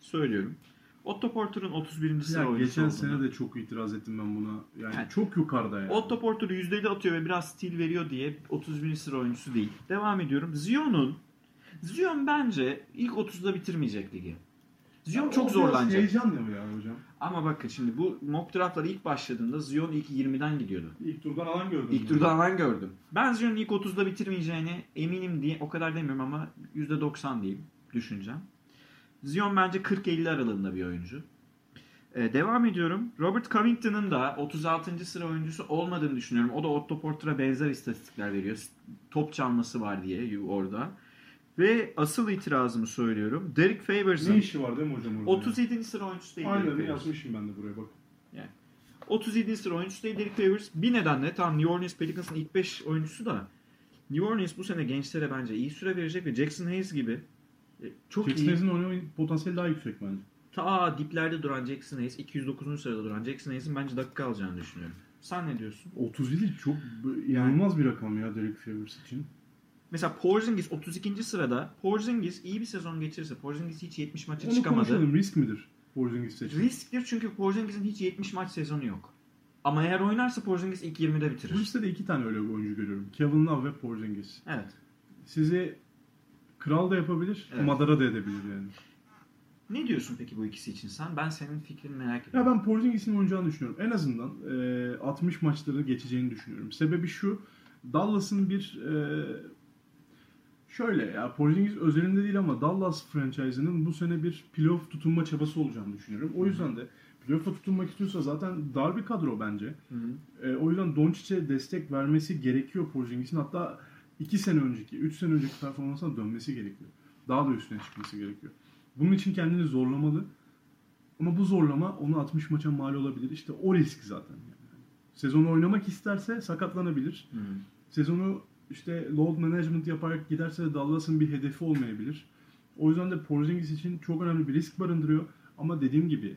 [0.00, 0.54] Söylüyorum.
[1.04, 2.20] Otto Porter'ın 31.
[2.20, 2.92] sıra oyuncusu geçen olduğunu.
[2.92, 4.52] sene de çok itiraz ettim ben buna.
[4.80, 5.92] Yani Yani- çok yukarıda yani.
[5.92, 8.96] Otto Porter %50 atıyor ve biraz stil veriyor diye 31.
[8.96, 9.72] sıra oyuncusu değil.
[9.88, 10.54] Devam ediyorum.
[10.54, 11.16] Zion'un
[11.82, 14.36] Zion bence ilk 30'da bitirmeyecek ligi.
[15.04, 16.00] Zion Ya çok zorlanacak.
[16.00, 16.94] Heyecan ya yani hocam.
[17.20, 20.90] Ama bakın şimdi bu mock draftlar ilk başladığında Zion ilk 20'den gidiyordu.
[21.00, 21.88] İlk turdan alan gördüm.
[21.92, 22.90] İlk turda ben gördüm.
[23.12, 27.62] Ben Zion'un ilk 30'da bitirmeyeceğine eminim diye o kadar demiyorum ama %90 diyeyim
[27.94, 28.40] düşüneceğim.
[29.24, 31.22] Zion bence 40-50 aralığında bir oyuncu.
[32.14, 33.12] Ee, devam ediyorum.
[33.20, 35.06] Robert Covington'ın da 36.
[35.06, 36.50] sıra oyuncusu olmadığını düşünüyorum.
[36.54, 38.58] O da Otto Porter'a benzer istatistikler veriyor.
[39.10, 40.90] Top çalması var diye orada.
[41.58, 43.52] Ve asıl itirazımı söylüyorum.
[43.56, 45.30] Derek Favors'ın Ne işi var değil mi hocam orada?
[45.30, 45.84] 37.
[45.84, 46.48] sıra oyuncusu değil.
[46.48, 47.86] Derek Aynen yazmışım ben de buraya bak.
[49.08, 50.68] 37 sıra oyuncusu değil Derek Favors.
[50.74, 53.48] Bir nedenle tam New Orleans Pelicans'ın ilk 5 oyuncusu da
[54.10, 57.20] New Orleans bu sene gençlere bence iyi süre verecek ve Jackson Hayes gibi
[57.82, 58.46] e, çok Jackson iyi.
[58.46, 60.20] Hayes'in oynama potansiyeli daha yüksek bence.
[60.52, 62.80] Ta diplerde duran Jackson Hayes, 209.
[62.82, 64.96] sırada duran Jackson Hayes'in bence dakika alacağını düşünüyorum.
[65.20, 65.92] Sen ne diyorsun?
[65.96, 66.76] 37 çok
[67.28, 69.26] inanılmaz bir rakam ya Derek Favors için.
[69.90, 71.22] Mesela Porzingis 32.
[71.24, 71.74] sırada.
[71.82, 74.88] Porzingis iyi bir sezon geçirirse Porzingis hiç 70 maça Onu çıkamadı.
[74.88, 75.14] konuşalım.
[75.14, 76.62] Risk midir Porzingis seçimi?
[76.62, 79.14] Risktir çünkü Porzingis'in hiç 70 maç sezonu yok.
[79.64, 81.54] Ama eğer oynarsa Porzingis ilk 20'de Bu bitirir.
[81.54, 83.06] listede iki tane öyle bir oyuncu görüyorum.
[83.12, 84.38] Kevin Love ve Porzingis.
[84.46, 84.68] Evet.
[85.26, 85.78] Sizi
[86.64, 87.64] kral da yapabilir, Evet.
[87.64, 88.66] madara da edebilir yani.
[89.70, 91.06] Ne diyorsun peki bu ikisi için sen?
[91.16, 92.50] Ben senin fikrini merak ediyorum.
[92.50, 93.84] Ya ben Porzingis'in oynayacağını düşünüyorum.
[93.86, 96.72] En azından e, 60 maçları geçeceğini düşünüyorum.
[96.72, 97.40] Sebebi şu,
[97.92, 98.92] Dallas'ın bir e,
[100.68, 105.92] şöyle ya Porzingis özelinde değil ama Dallas franchise'ının bu sene bir playoff tutunma çabası olacağını
[105.92, 106.32] düşünüyorum.
[106.36, 106.86] O yüzden de
[107.26, 109.66] playoff'a tutunmak istiyorsa zaten dar bir kadro bence.
[109.66, 110.48] Hı hı.
[110.48, 113.36] E, o yüzden Doncic'e destek vermesi gerekiyor Porzingis'in.
[113.36, 113.78] Hatta
[114.22, 116.90] 2 sene önceki, 3 sene önceki performansına dönmesi gerekiyor.
[117.28, 118.52] Daha da üstüne çıkması gerekiyor.
[118.96, 120.24] Bunun için kendini zorlamalı.
[121.20, 123.30] Ama bu zorlama onu 60 maça mal olabilir.
[123.30, 124.34] İşte o risk zaten.
[124.34, 124.82] Yani.
[125.14, 127.28] Sezonu oynamak isterse sakatlanabilir.
[127.32, 127.38] Hı.
[127.90, 132.26] Sezonu işte load management yaparak giderse de Dallas'ın bir hedefi olmayabilir.
[132.78, 135.24] O yüzden de Porzingis için çok önemli bir risk barındırıyor.
[135.58, 136.36] Ama dediğim gibi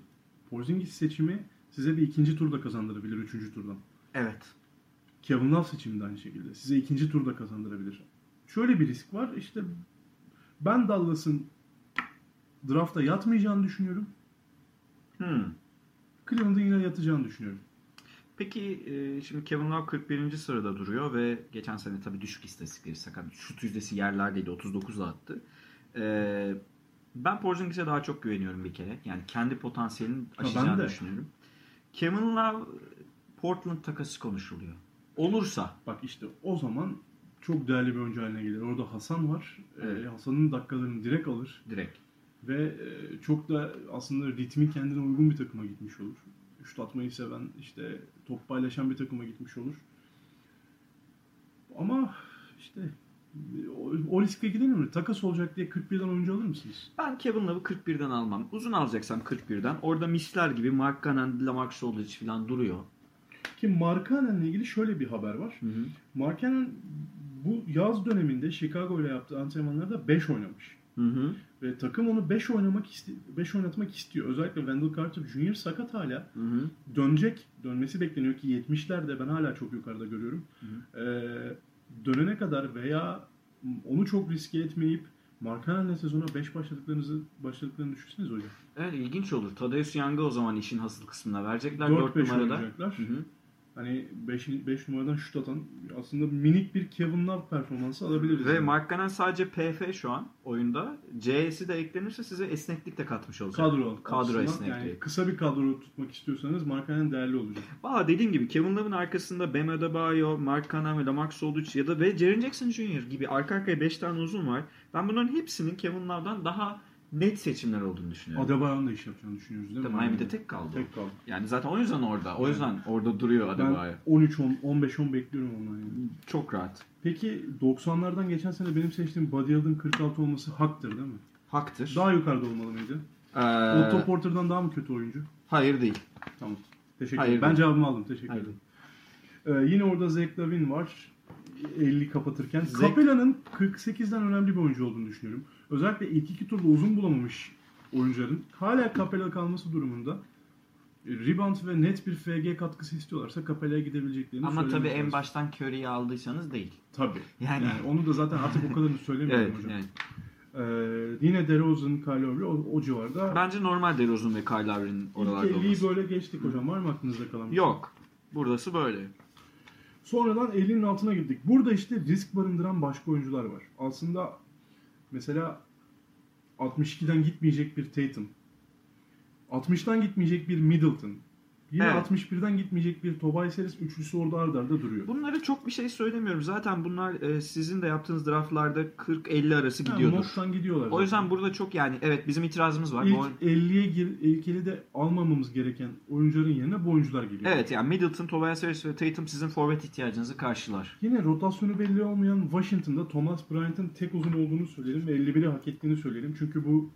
[0.49, 3.77] Porzingis seçimi size bir ikinci turda kazandırabilir, üçüncü turdan.
[4.13, 4.43] Evet.
[5.25, 6.55] Kevin Love seçimi de aynı şekilde.
[6.55, 8.03] Size ikinci turda kazandırabilir.
[8.47, 9.33] Şöyle bir risk var.
[9.37, 9.61] İşte
[10.61, 11.47] ben Dallas'ın
[12.69, 14.05] drafta yatmayacağını düşünüyorum.
[15.17, 15.43] Hmm.
[16.29, 17.59] Cleveland'ın yine yatacağını düşünüyorum.
[18.37, 20.31] Peki e, şimdi Kevin Love 41.
[20.31, 23.33] sırada duruyor ve geçen sene tabii düşük istatistikleri sakat.
[23.33, 24.49] Şut yüzdesi yerlerdeydi.
[24.49, 25.41] 39 attı.
[25.95, 26.55] E,
[27.15, 28.99] ben Porzingis'e daha çok güveniyorum bir kere.
[29.05, 31.27] Yani kendi potansiyelini aşacağını düşünüyorum.
[31.93, 32.65] Kevin Love
[33.41, 34.73] Portland takası konuşuluyor.
[35.17, 36.97] Olursa Bak işte o zaman
[37.41, 38.61] çok değerli bir oyuncu haline gelir.
[38.61, 39.57] Orada Hasan var.
[39.77, 40.11] Ee, Evet.
[40.11, 41.63] Hasan'ın dakikalarını direkt alır.
[41.69, 41.97] Direkt.
[42.43, 46.15] Ve e, çok da aslında ritmi kendine uygun bir takıma gitmiş olur.
[46.63, 49.73] Şut atmayı seven, işte top paylaşan bir takıma gitmiş olur.
[51.77, 52.15] Ama
[52.59, 52.81] işte
[53.77, 54.91] o, o riske gidelim mi?
[54.91, 56.91] Takas olacak diye 41'den oyuncu alır mısınız?
[56.97, 58.47] Ben Kevin Love'ı 41'den almam.
[58.51, 59.75] Uzun alacaksam 41'den.
[59.81, 62.79] Orada misler gibi Mark Cannon, Lamarcus Aldridge falan duruyor.
[63.57, 65.57] Ki Markkanen'le ilgili şöyle bir haber var.
[65.59, 65.85] Hı hı.
[66.15, 66.69] Markkanen
[67.45, 70.77] bu yaz döneminde Chicago ile yaptığı antrenmanlarda 5 oynamış.
[70.95, 71.35] Hı hı.
[71.61, 72.85] Ve takım onu 5 oynamak
[73.37, 74.27] 5 oynatmak istiyor.
[74.27, 75.53] Özellikle Wendell Carter Jr.
[75.53, 76.27] sakat hala.
[76.33, 76.69] Hı hı.
[76.95, 77.47] Dönecek.
[77.63, 80.43] Dönmesi bekleniyor ki 70'lerde ben hala çok yukarıda görüyorum.
[80.95, 81.01] Ee,
[82.05, 83.27] dönene kadar veya
[83.85, 85.03] onu çok riske etmeyip
[85.41, 88.49] Markkanen'le sezona 5 başladıklarınızı başladıklarını düşünseniz hocam.
[88.77, 89.55] Evet ilginç olur.
[89.55, 92.59] Thaddeus Young'ı o zaman işin hasıl kısmına verecekler 4 4-5 numarada.
[92.77, 93.25] Hı hı.
[93.75, 95.63] Hani 5 5 numaradan şut atan
[95.99, 98.45] aslında minik bir Kevin Love performansı alabiliriz.
[98.45, 98.65] Ve yani.
[98.65, 100.97] Mark Cannon sadece PF şu an oyunda.
[101.19, 103.57] C'si de eklenirse size esneklik de katmış olacak.
[103.65, 104.03] kadro.
[104.03, 104.43] Kadro aslında.
[104.43, 104.69] esnekliği.
[104.69, 107.63] Yani kısa bir kadro tutmak istiyorsanız Markkanen değerli olacak.
[107.83, 111.99] Valla dediğim gibi Kevin Love'ın arkasında Bam Adebayo, Mark Cannon ve Lamarcus Aldridge ya da
[111.99, 113.09] ve Jaren Jackson Jr.
[113.09, 114.63] gibi arka arkaya 5 tane uzun var.
[114.93, 116.81] Ben bunların hepsinin Kevin Love'dan daha
[117.19, 118.45] net seçimler olduğunu düşünüyorum.
[118.45, 119.91] Adebayo'nun da iş yapacağını düşünüyoruz değil mi?
[119.91, 120.69] Tabii Miami'de tek kaldı.
[120.73, 121.09] Tek kaldı.
[121.27, 122.37] Yani zaten o yüzden orada.
[122.37, 123.93] O yüzden orada duruyor Adebayo.
[124.07, 125.89] Ben 13 10 15 10 bekliyorum ondan yani.
[126.27, 126.85] Çok rahat.
[127.03, 131.17] Peki 90'lardan geçen sene benim seçtiğim Buddy Hield'ın 46 olması haktır değil mi?
[131.47, 131.93] Haktır.
[131.95, 132.99] Daha yukarıda olmalı mıydı?
[133.35, 133.39] Ee,
[133.87, 135.23] Otto Porter'dan daha mı kötü oyuncu?
[135.47, 135.99] hayır değil.
[136.39, 136.57] Tamam.
[136.99, 137.41] Teşekkür Hayır ederim.
[137.41, 137.57] Ben değil.
[137.57, 138.03] cevabımı aldım.
[138.03, 138.57] Teşekkür Hayır ederim.
[139.45, 141.11] Ee, yine orada Zach Lavin var.
[141.79, 142.61] 50 kapatırken.
[142.61, 145.43] Zach- Capella'nın 48'den önemli bir oyuncu olduğunu düşünüyorum.
[145.69, 147.51] Özellikle ilk iki turda uzun bulamamış
[147.97, 150.17] oyuncuların hala Capella kalması durumunda
[151.07, 155.11] e, rebound ve net bir FG katkısı istiyorlarsa Capella'ya gidebileceklerini Ama tabii en lazım.
[155.11, 156.71] baştan Curry'i aldıysanız değil.
[156.93, 157.19] Tabii.
[157.39, 159.57] Yani- Yani, onu da zaten artık o kadarını söylemiyorum Evet.
[159.57, 159.71] hocam.
[159.71, 159.85] Yani.
[160.57, 163.35] Ee, yine DeRozan, Kyle Lowry o, o civarda.
[163.35, 165.87] Bence normal DeRozan ve Kyle Lowry'nin oralarda İlk 50'yi olması.
[165.87, 166.67] böyle geçtik hocam.
[166.69, 167.51] Var mı aklınızda kalan?
[167.51, 167.65] bir şey?
[167.65, 167.91] Yok.
[168.33, 168.97] Burası böyle.
[170.03, 171.39] Sonradan 50'nin altına gittik.
[171.45, 173.63] Burada işte risk barındıran başka oyuncular var.
[173.79, 174.33] Aslında
[175.11, 175.61] mesela
[176.59, 178.29] 62'den gitmeyecek bir Tatum.
[179.51, 181.17] 60'tan gitmeyecek bir Middleton.
[181.71, 181.95] Yine Evet.
[182.11, 185.07] 61'den gitmeyecek bir Tobias Harris üçlüsü orada arda arda duruyor.
[185.07, 186.41] Bunlara çok bir şey söylemiyorum.
[186.41, 190.17] Zaten bunlar e, sizin de yaptığınız draftlarda 40-50 arası gidiyordur.
[190.17, 190.87] mock'tan gidiyorlar.
[190.87, 191.01] O zaten.
[191.01, 193.05] yüzden burada çok yani evet bizim itirazımız var.
[193.05, 197.51] İlk Bu- 50'ye gir, ilk 50'de almamamız gereken oyuncuların yerine bu oyuncular geliyor.
[197.55, 200.97] Evet yani Middleton, Tobias Harris ve Tatum sizin forvet ihtiyacınızı karşılar.
[201.01, 205.97] Yine rotasyonu belli olmayan Washington'da Thomas Bryant'ın tek uzun olduğunu söyleyelim ve 51'i hak ettiğini
[205.97, 206.35] söyleyelim.
[206.39, 206.89] Çünkü bu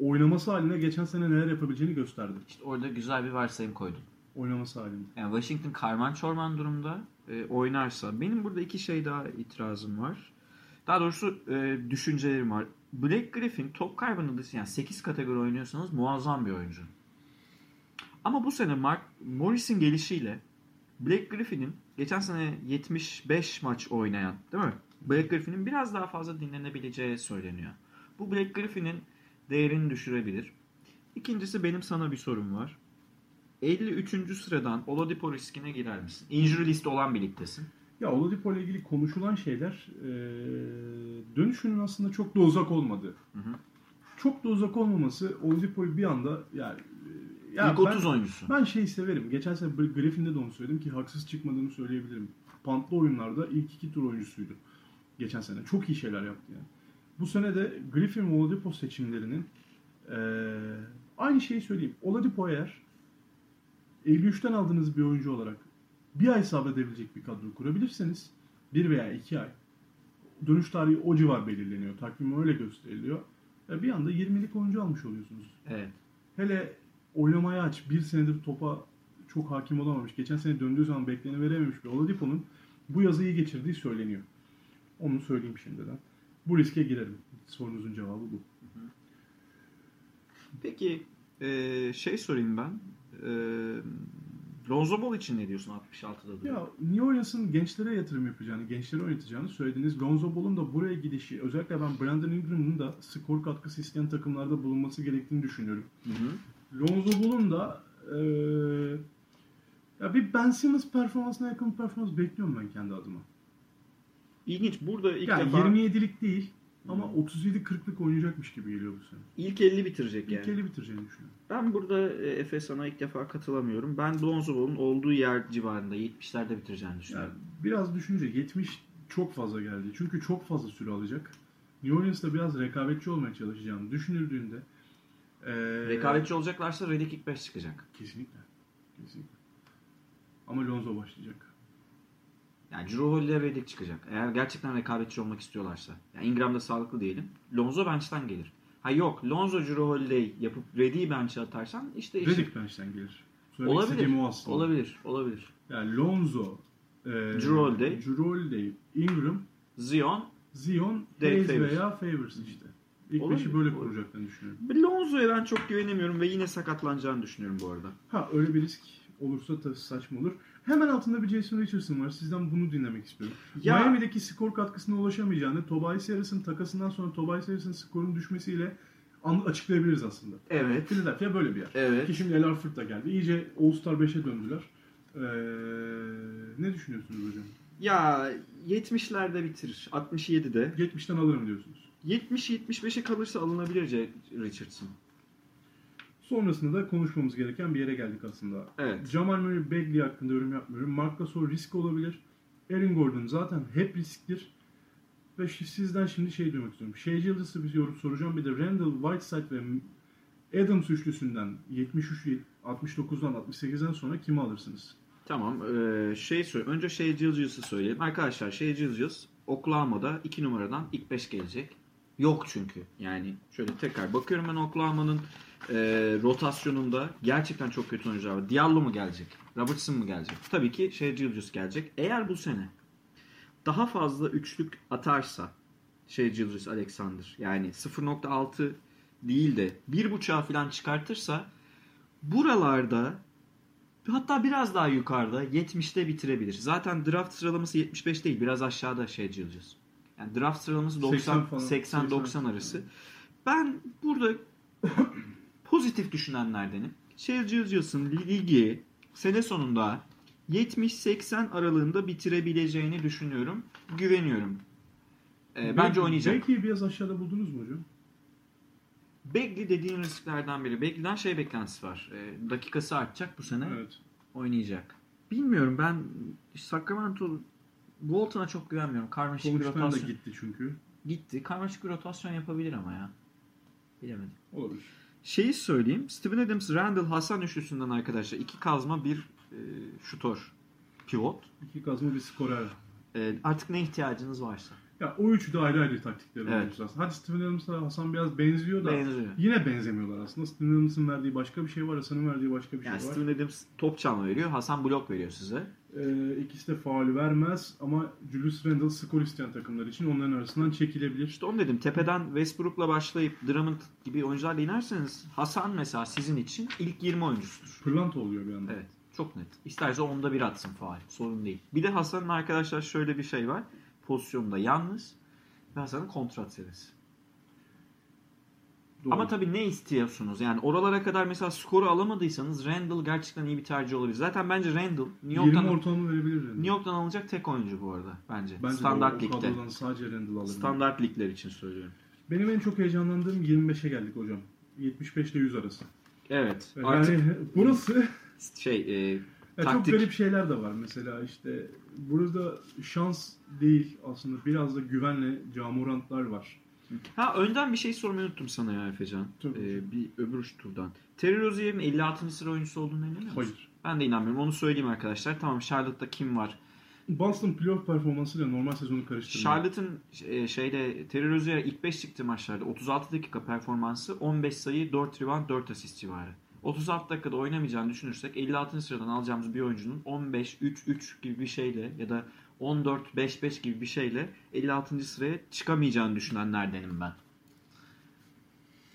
[0.00, 2.32] oynaması haline geçen sene neler yapabileceğini gösterdi.
[2.48, 4.00] İşte orada güzel bir varsayım koydum.
[4.36, 5.06] Oynaması halinde.
[5.16, 8.20] Yani Washington karman çorman durumda e, oynarsa.
[8.20, 10.32] Benim burada iki şey daha itirazım var.
[10.86, 12.64] Daha doğrusu e, düşüncelerim var.
[12.92, 16.82] Black Griffin top kaybını yani 8 kategori oynuyorsanız muazzam bir oyuncu.
[18.24, 20.38] Ama bu sene Mark Morris'in gelişiyle
[21.00, 24.72] Black Griffin'in geçen sene 75 maç oynayan değil mi?
[25.00, 27.70] Black Griffin'in biraz daha fazla dinlenebileceği söyleniyor.
[28.18, 29.00] Bu Black Griffin'in
[29.50, 30.52] değerini düşürebilir.
[31.16, 32.78] İkincisi benim sana bir sorum var.
[33.62, 34.36] 53.
[34.36, 36.26] sıradan Oladipo riskine girer misin?
[36.30, 37.64] Injury list olan birliktesin.
[38.00, 43.14] Ya Oladipo ile ilgili konuşulan şeyler eee, dönüşünün aslında çok da uzak olmadı.
[43.32, 43.54] Hı hı.
[44.16, 48.46] Çok da uzak olmaması Oladipo'yu bir anda yani e, ya İlk ben- 30 oyuncusu.
[48.50, 49.30] Ben şeyi severim.
[49.30, 52.28] Geçen sene Griffin'de de onu söyledim ki haksız çıkmadığını söyleyebilirim.
[52.64, 54.52] Pantlı oyunlarda ilk iki tur oyuncusuydu.
[55.18, 55.64] Geçen sene.
[55.64, 56.64] Çok iyi şeyler yaptı yani.
[57.20, 59.44] Bu sene de Griffin Oladipo seçimlerinin
[60.10, 60.16] eee,
[61.18, 61.94] aynı şeyi söyleyeyim.
[62.02, 62.82] Oladipo eğer
[64.06, 65.56] 53'ten aldığınız bir oyuncu olarak
[66.14, 68.30] bir ay sabredebilecek bir kadro kurabilirseniz
[68.74, 69.48] bir veya iki ay
[70.46, 71.96] dönüş tarihi o civar belirleniyor.
[71.98, 73.18] Takvim öyle gösteriliyor.
[73.70, 75.46] E, bir anda 20'lik oyuncu almış oluyorsunuz.
[75.68, 75.88] Evet.
[76.36, 76.72] Hele
[77.14, 77.90] oynamaya aç.
[77.90, 78.84] Bir senedir topa
[79.28, 80.14] çok hakim olamamış.
[80.16, 82.44] Geçen sene döndüğü zaman bekleni verememiş bir Oladipo'nun
[82.88, 84.22] bu yazıyı geçirdiği söyleniyor.
[85.00, 85.98] Onu söyleyeyim şimdiden.
[86.46, 87.18] Bu riske girerim.
[87.46, 88.40] Sorunuzun cevabı bu.
[90.62, 91.02] Peki
[91.40, 92.80] e, şey sorayım ben.
[93.26, 93.30] E,
[94.70, 96.54] Lonzo Ball için ne diyorsun 66'da duruyor?
[96.54, 101.80] Ya niye oynasın gençlere yatırım yapacağını, gençlere oynatacağını söylediğiniz Lonzo Ball'un da buraya gidişi, özellikle
[101.80, 105.84] ben Brandon Ingram'ın da skor katkısı isteyen takımlarda bulunması gerektiğini düşünüyorum.
[106.04, 106.80] Hı hı.
[106.80, 107.82] Lonzo Ball'un da
[108.12, 108.96] eee,
[110.00, 113.18] ya bir Ben Simmons performansına yakın bir performans bekliyorum ben kendi adıma.
[114.46, 114.78] İlginç.
[114.80, 116.50] Burada ilk Yani defa 27'lik değil
[116.88, 119.20] ama 37-40'lık oynayacakmış gibi geliyor bu sene.
[119.36, 120.40] ilk 50 bitirecek yani.
[120.40, 121.36] İlk eli bitireceğini düşünüyorum.
[121.50, 123.98] Ben burada e, Efe sana ilk defa katılamıyorum.
[123.98, 127.34] Ben Lonzo Ball'un olduğu yer civarında 70'lerde bitireceğini Yani düşünüyorum.
[127.64, 129.86] biraz düşünce 70 çok fazla geldi.
[129.94, 131.30] Çünkü çok fazla süre alacak.
[131.82, 134.56] New Orleans'ta biraz rekabetçi olmaya çalışacağını düşünüldüğünde
[135.46, 137.84] eee, Rekabetçi olacaklarsa Redick ilk 5 çıkacak.
[137.98, 138.38] Kesinlikle.
[139.02, 139.36] Kesinlikle.
[140.46, 141.45] Ama Lonzo başlayacak.
[142.76, 143.98] Yani Drew Holiday Redick çıkacak.
[144.10, 145.92] Eğer gerçekten rekabetçi olmak istiyorlarsa.
[146.14, 147.24] Yani Ingram da sağlıklı diyelim.
[147.56, 148.52] Lonzo bench'ten gelir.
[148.82, 153.24] Ha yok Lonzo Drew Holiday yapıp Redick'i bench'e atarsan işte işin- Redick bench'ten gelir.
[153.56, 154.16] Söylemek Olabilir.
[154.18, 154.56] o aslında.
[154.56, 154.98] Olabilir.
[155.04, 155.46] Olabilir.
[155.70, 156.58] Yani Lonzo,
[157.06, 157.90] eee Drew Holiday.
[157.90, 159.42] Drew Holiday, Ingram,
[159.78, 161.70] Zion Zion, Hayes Favors.
[161.72, 162.66] veya Favors işte.
[163.10, 164.82] İlk Olabilir, beşi böyle kuracaklarını düşünüyorum.
[164.82, 167.88] Lonzo'ya ben çok güvenemiyorum ve yine sakatlanacağını düşünüyorum bu arada.
[168.08, 168.80] Ha öyle bir risk
[169.20, 170.32] olursa da saçma olur.
[170.66, 172.10] Hemen altında bir Jason Richardson var.
[172.10, 173.36] Sizden bunu dinlemek istiyorum.
[173.62, 178.76] Ya- Miami'deki skor katkısına ulaşamayacağını Tobias Harris'in takasından sonra Tobias Harris'in skorun düşmesiyle
[179.24, 180.36] açıklayabiliriz aslında.
[180.50, 180.88] Evet.
[180.88, 181.68] Philadelphia böyle bir yer.
[181.74, 182.06] Evet.
[182.06, 183.10] Ki şimdi El Horford da geldi.
[183.10, 184.60] İyice All-Star 5'e döndüler.
[185.14, 185.20] Ee,
[186.58, 187.44] ne düşünüyorsunuz hocam?
[187.80, 188.30] Ya
[188.68, 189.88] 70'lerde bitirir.
[189.92, 190.72] 67'de.
[190.78, 191.88] 70'ten alırım diyorsunuz.
[192.06, 194.88] 70-75'e kalırsa alınabilir Richardson.
[196.28, 198.64] Sonrasında da konuşmamız gereken bir yere geldik aslında.
[198.78, 199.06] Evet.
[199.06, 200.90] Jamal Murray Bagley hakkında yorum yapmıyorum.
[200.90, 202.18] Marc Gasol risk olabilir.
[202.72, 204.52] Aaron Gordon zaten hep risktir.
[205.38, 206.96] Ve sizden şimdi şey duymak istiyorum.
[206.96, 208.36] Şey Yıldız'ı bir yorum soracağım.
[208.36, 212.28] Bir de Randall Whiteside ve Adams üçlüsünden 73
[212.64, 214.94] 69'dan 68'den sonra kimi alırsınız?
[215.24, 215.60] Tamam.
[215.60, 216.70] eee, şey söyle.
[216.70, 218.00] Önce Shea Gilgeous'u söyleyelim.
[218.00, 221.76] Arkadaşlar Shea Gilgeous Oklahoma'da 2 numaradan ilk 5 gelecek.
[222.18, 222.82] Yok çünkü.
[222.98, 225.20] Yani şöyle tekrar bakıyorum ben Oklahoma'nın
[225.70, 228.48] eee, rotasyonunda gerçekten çok kötü oyuncular var.
[228.48, 229.26] Diallo mu gelecek?
[229.56, 230.36] Robertson mu gelecek?
[230.50, 231.92] Tabii ki Shea Gilgeous gelecek.
[231.98, 232.68] Eğer bu sene
[233.66, 235.52] daha fazla üçlük atarsa
[236.08, 238.72] Shea Gilgeous Alexander yani 0.6
[239.22, 241.46] değil de 1.5'a falan çıkartırsa
[242.22, 243.14] buralarda
[244.10, 246.52] Hatta biraz daha yukarıda 70'te bitirebilir.
[246.52, 248.40] Zaten draft sıralaması 75 değil.
[248.40, 249.72] Biraz aşağıda şey Gilgeous.
[250.18, 251.60] Yani draft sıralaması 90 80 falan.
[251.60, 252.82] 80 90 arası.
[253.46, 254.32] Ben burada
[255.70, 256.94] pozitif düşünenlerdenim.
[257.16, 258.82] Shea Gilgeous'un ligi
[259.14, 260.00] sene sonunda
[260.50, 263.62] 70-80 aralığında bitirebileceğini düşünüyorum.
[263.98, 264.58] Güveniyorum.
[265.56, 266.42] Ee, bence oynayacak.
[266.42, 267.78] Bagley'i biraz aşağıda buldunuz mu hocam?
[269.24, 270.76] Bagley dediğin risklerden biri.
[270.80, 272.10] Bagley'den şey beklentisi var.
[272.14, 273.68] Ee, dakikası artacak bu sene.
[273.76, 273.98] Evet.
[274.34, 274.94] oynayacak.
[275.30, 276.02] Bilmiyorum ben
[276.54, 277.40] Sacramento
[278.00, 279.10] Walton'a çok güvenmiyorum.
[279.10, 280.76] Karmaşık bir Konuştan da rotasyon gitti çünkü.
[281.06, 281.42] gitti.
[281.42, 283.10] Karmaşık bir rotasyon yapabilir ama ya.
[284.02, 284.30] Bilemedim.
[284.52, 284.84] Olabilir.
[285.26, 286.08] Şeyi söyleyeyim.
[286.10, 288.38] Steven Adams, Randall, Hasan üçlüsünden arkadaşlar.
[288.38, 289.16] iki kazma bir
[289.52, 289.58] e,
[290.02, 290.52] şutör.
[291.06, 291.44] Pivot.
[291.68, 292.64] İki kazma bir skorer.
[293.16, 294.74] E, artık ne ihtiyacınız varsa.
[295.00, 296.54] Ya o üçü de ayrı ayrı taktikleri Evet.
[296.62, 297.06] oyuncular aslında.
[297.06, 299.26] Hadi Steven Adams'la Hasan biraz benziyor da Benziyor.
[299.38, 300.46] yine benzemiyorlar aslında.
[300.46, 303.12] Steven Adams'ın verdiği başka bir şey var, Hasan'ın verdiği başka bir şey Yani var.
[303.12, 304.50] Steven Adams top çalma veriyor.
[304.50, 305.66] Hasan blok veriyor size.
[305.96, 311.28] Ee, ikisi de faulü vermez ama Julius Randle skor isteyen takımlar için onların arasından çekilebilir.
[311.28, 311.78] İşte onu dedim.
[311.78, 317.80] Tepeden Westbrook'la başlayıp Drummond gibi oyuncularla inerseniz Hasan mesela sizin için ilk 20 oyuncusudur.
[317.84, 318.72] Pırlanta oluyor bir anda.
[318.72, 318.86] Evet.
[319.16, 319.46] Çok net.
[319.64, 320.98] İsterse onda bir atsın faal.
[321.08, 321.58] Sorun değil.
[321.74, 323.62] Bir de Hasan'ın arkadaşlar şöyle bir şey var.
[324.06, 325.14] Pozisyonda yalnız
[325.76, 326.95] ve Hasan'ın kontrat serisi.
[329.06, 329.14] Doğru.
[329.14, 330.40] Ama tabii ne istiyorsunuz?
[330.40, 334.14] Yani oralara kadar mesela skoru alamadıysanız Randall gerçekten iyi bir tercih olabilir.
[334.14, 336.48] Zaten bence Randall New 20 York'tan, ortalama verebilir Randle.
[336.48, 338.54] New York'tan alınacak tek oyuncu bu arada bence.
[338.62, 339.70] Bence Standart ligde.
[339.70, 340.48] sadece Randle alır.
[340.48, 341.92] Standart ligler için söylüyorum.
[342.30, 344.38] Benim en çok heyecanlandığım 25'e geldik hocam.
[344.78, 345.84] 75 ile 100 arası.
[346.30, 346.72] Evet.
[346.76, 348.08] Yani Artık burası
[348.54, 349.12] şey e,
[349.56, 351.66] Ya çok taktik garip şeyler de var mesela işte
[351.96, 356.60] burada şans değil aslında biraz da güvenle camurantlar var.
[357.16, 359.26] Ha önden bir şey sormayı unuttum sana ya Efecan.
[359.44, 360.90] Ee, bir öbür turdan.
[361.16, 362.30] Terry Rozier'in 56.
[362.30, 363.34] sıra oyuncusu olduğunu inanıyor musun?
[363.34, 363.68] Hayır.
[363.84, 364.42] Ben de inanmıyorum.
[364.42, 365.40] Onu söyleyeyim arkadaşlar.
[365.40, 366.58] Tamam Charlotte'da kim var?
[367.08, 369.56] Boston playoff performansıyla normal sezonu karıştırmıyor.
[369.56, 375.22] Charlotte'ın e, şeyde Terry Rozier ilk 5 çıktığı maçlarda 36 dakika performansı 15 sayı 4
[375.22, 376.30] rebound 4 asist civarı.
[376.62, 378.82] 36 dakikada oynamayacağını düşünürsek 56.
[378.82, 382.24] sıradan alacağımız bir oyuncunun 15-3-3 gibi bir şeyle ya da
[382.60, 385.00] 14-5-5 gibi bir şeyle 56.
[385.00, 387.12] sıraya çıkamayacağını düşünenlerdenim ben.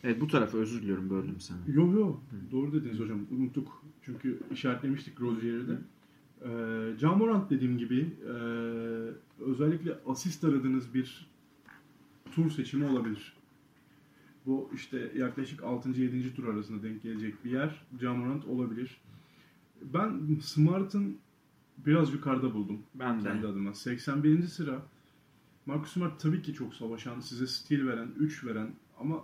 [0.04, 1.58] Evet bu tarafa özür diliyorum böldüm seni.
[1.68, 2.18] Yo yo
[2.52, 3.84] doğru dediniz hocam unuttuk.
[4.02, 5.78] Çünkü işaretlemiştik Rozier'i de.
[6.42, 8.34] Ee, Camorant dediğim gibi e,
[9.44, 11.30] özellikle asist aradığınız bir
[12.32, 13.34] tur seçimi olabilir.
[14.46, 15.90] Bu işte yaklaşık 6.
[15.90, 16.36] 7.
[16.36, 17.86] tur arasında denk gelecek bir yer.
[18.02, 19.02] Camorant olabilir.
[19.82, 21.18] Ben Smart'ın
[21.86, 22.80] biraz yukarıda buldum.
[22.96, 23.24] Ben de.
[23.24, 23.74] kendi adıma.
[23.74, 24.44] 81.
[24.44, 24.82] sıra.
[25.66, 29.24] Marcus Smart tabii ki çok savaşan, size steal veren, 3 veren ama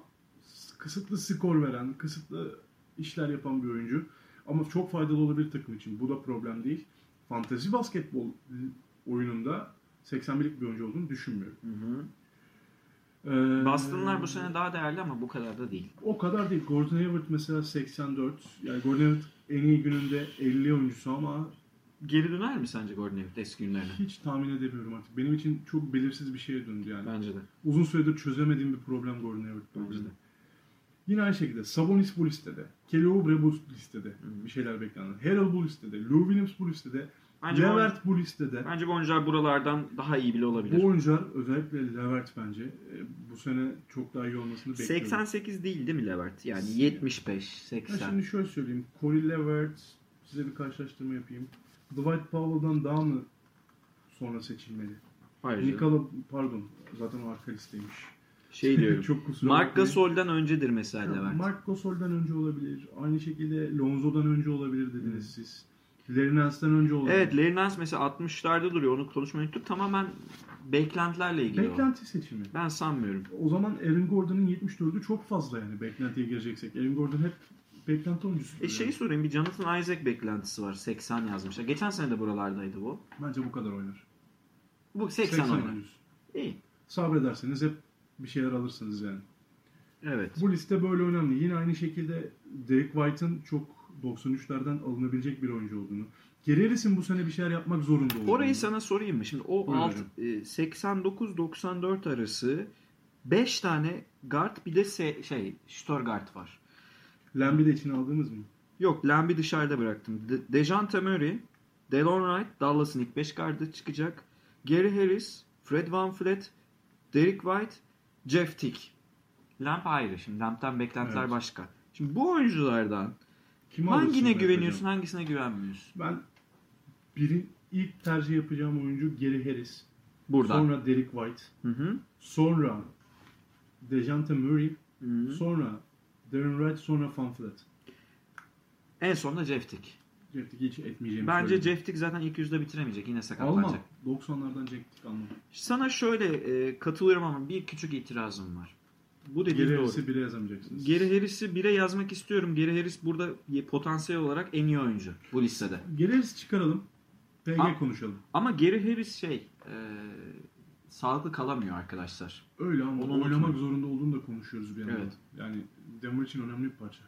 [0.78, 2.60] kısıtlı skor veren, kısıtlı
[2.98, 4.06] işler yapan bir oyuncu.
[4.48, 6.00] Ama çok faydalı olabilir takım için.
[6.00, 6.86] Bu da problem değil.
[7.30, 8.28] Fantezi basketbol
[9.08, 9.72] oyununda
[10.06, 11.58] 81'lik bir oyuncu olduğunu düşünmüyorum.
[11.62, 12.06] Hı hı.
[13.26, 15.90] Ee, Boston'lar bu sene daha değerli ama bu kadar da değil.
[16.02, 16.66] O kadar değil.
[16.66, 18.34] Gordon Hayward mesela 84.
[18.64, 21.50] Yani Gordon Hayward en iyi gününde 50 oyuncusu ama
[22.06, 23.92] Geri döner mi sence Gordon Hayward eski günlerine?
[24.00, 25.18] hiç tahmin edemiyorum artık.
[25.18, 27.06] Benim için çok belirsiz bir şeye döndü yani.
[27.08, 27.40] Bence de.
[27.66, 30.10] Uzun süredir çözemediğim bir problem Gordon Hayward Bence de.
[31.08, 32.66] Yine aynı şekilde Sabonis bu listede.
[32.88, 34.14] Kelly Oubre bu listede.
[34.46, 35.14] Bir şeyler beklendi.
[35.24, 36.04] Harrell bu listede.
[36.04, 37.10] Lou Williams bu listede.
[37.44, 38.66] Bence Levert bu listede.
[38.66, 40.82] bence bu oyuncular buralardan daha iyi bile olabilir.
[40.82, 42.96] Bu oyuncular özellikle Levert bence e,
[43.32, 44.96] bu sene çok daha iyi olmasını bekliyorum.
[45.08, 46.46] 88 değil değil mi Levert?
[46.46, 48.10] Yani Ya 75, Ben 80.
[48.10, 48.86] şimdi şöyle söyleyeyim.
[49.02, 49.80] Corey Levert
[50.26, 51.48] size bir karşılaştırma yapayım.
[51.92, 53.22] Dwight Powell'dan daha mı
[54.20, 54.92] sonra seçilmeli?
[55.42, 55.68] Hayır.
[55.68, 56.64] Nikola pardon
[57.00, 57.96] zaten o arka listeymiş.
[58.52, 59.02] Şey diyorum.
[59.02, 59.88] Çok kusura Mark bakmayın.
[59.88, 61.36] Gasol'den öncedir mesela Ya, Levert.
[61.36, 62.88] Mark Gasol'dan önce olabilir.
[63.04, 65.66] Aynı şekilde Lonzo'dan önce olabilir dediniz siz.
[66.10, 67.16] Larry Nance'den önce olabilir.
[67.16, 68.94] Evet Larry Nance mesela 60'larda duruyor.
[68.98, 69.66] Onu konuşmayı unuttuk.
[69.66, 70.08] Tamamen
[70.72, 71.72] beklentilerle ilgili o.
[71.72, 72.44] Beklenti seçimi.
[72.54, 73.24] Ben sanmıyorum.
[73.42, 76.76] O zaman Aaron Gordon'ın 74'ü çok fazla yani beklentiye gireceksek.
[76.76, 77.34] Aaron Gordon hep
[77.88, 78.64] beklenti oyuncusu.
[78.66, 80.74] E şeyi sorayım bir Jonathan Isaac beklentisi var.
[80.74, 81.64] 80 yazmışlar.
[81.64, 83.00] Geçen sene de buralardaydı bu.
[83.22, 84.04] Bence bu kadar oynar.
[84.96, 85.66] Bu 80, 80 oynar.
[85.66, 85.94] oyuncusu.
[86.36, 86.58] İyi.
[86.88, 87.74] Sabrederseniz hep
[88.20, 89.20] bir şeyler alırsınız yani.
[90.04, 90.32] Evet.
[90.42, 91.44] Bu liste böyle önemli.
[91.44, 96.06] Yine aynı şekilde Derek White'ın çok 93'lerden alınabilecek bir oyuncu olduğunu.
[96.48, 98.32] Gary Harris'in bu sene bir şeyler yapmak zorunda olduğunu.
[98.32, 99.26] Orayı sana sorayım mı?
[99.26, 100.06] Şimdi o alt, hocam.
[100.18, 102.68] e, 89-94 arası
[103.26, 106.60] 5 tane guard bir de se- şey Stuttgart var.
[107.36, 108.44] Lambi de içine aldınız mı?
[108.80, 110.22] Yok Lamb'i dışarıda bıraktım.
[110.30, 111.40] De- Dejante Murray,
[111.92, 114.24] Delon Wright, Dallas'ın ilk 5 gardı çıkacak.
[114.66, 116.52] Gary Harris, Fred Van Fleet,
[117.14, 117.76] Derek White,
[118.28, 118.92] Jeff Tick.
[119.62, 120.20] Lamb ayrı.
[120.20, 121.32] Şimdi Lamb'den beklentiler Evet.
[121.32, 121.70] başka.
[121.94, 123.14] Şimdi bu oyunculardan
[123.78, 124.92] alırsın hangine güveniyorsun, hocam?
[124.94, 125.92] hangisine güvenmiyorsun?
[125.96, 126.20] Ben
[127.16, 129.84] birin ilk tercih yapacağım oyuncu Gary Harris.
[130.30, 130.54] Burada.
[130.54, 131.44] Sonra Derek White.
[131.62, 131.98] Hı hı.
[132.20, 132.82] Sonra
[133.82, 134.70] Dejante Murray.
[135.00, 135.34] Hı hı.
[135.34, 135.80] Sonra
[136.32, 136.80] Darren Wright.
[136.80, 137.66] Sonra Van Fleet.
[139.02, 139.98] En sonunda Jeff Tick.
[140.34, 141.72] Jeff Tick'i hiç etmeyeceğimi Bence söyledim.
[141.72, 143.08] Jeff Tick zaten ilk yüzde bitiremeyecek.
[143.08, 143.82] Yine sakatlanacak.
[144.06, 145.28] 90'lardan Jeff Tick almam.
[145.52, 148.76] Sana şöyle e, katılıyorum ama bir küçük itirazım var.
[149.28, 149.78] Bu dediğin doğru.
[149.78, 150.86] Harris'i bire yazamayacaksınız.
[150.86, 152.56] Geri Harris'i bire yazmak istiyorum.
[152.56, 153.30] Geri Harris burada
[153.70, 155.80] potansiyel olarak en iyi oyuncu bu listede.
[156.00, 156.84] Gary Harris'i çıkaralım.
[157.46, 157.80] PG Ha.
[157.80, 158.16] konuşalım.
[158.34, 159.74] Ama Geri Harris şey e,
[160.90, 162.46] sağlıklı kalamıyor arkadaşlar.
[162.60, 163.58] Öyle ama Onu oynamak unutmayın.
[163.58, 164.98] zorunda olduğunu da konuşuyoruz bir yandan.
[164.98, 165.14] Evet.
[165.38, 165.58] Yani
[166.02, 167.00] Denver için önemli bir parça.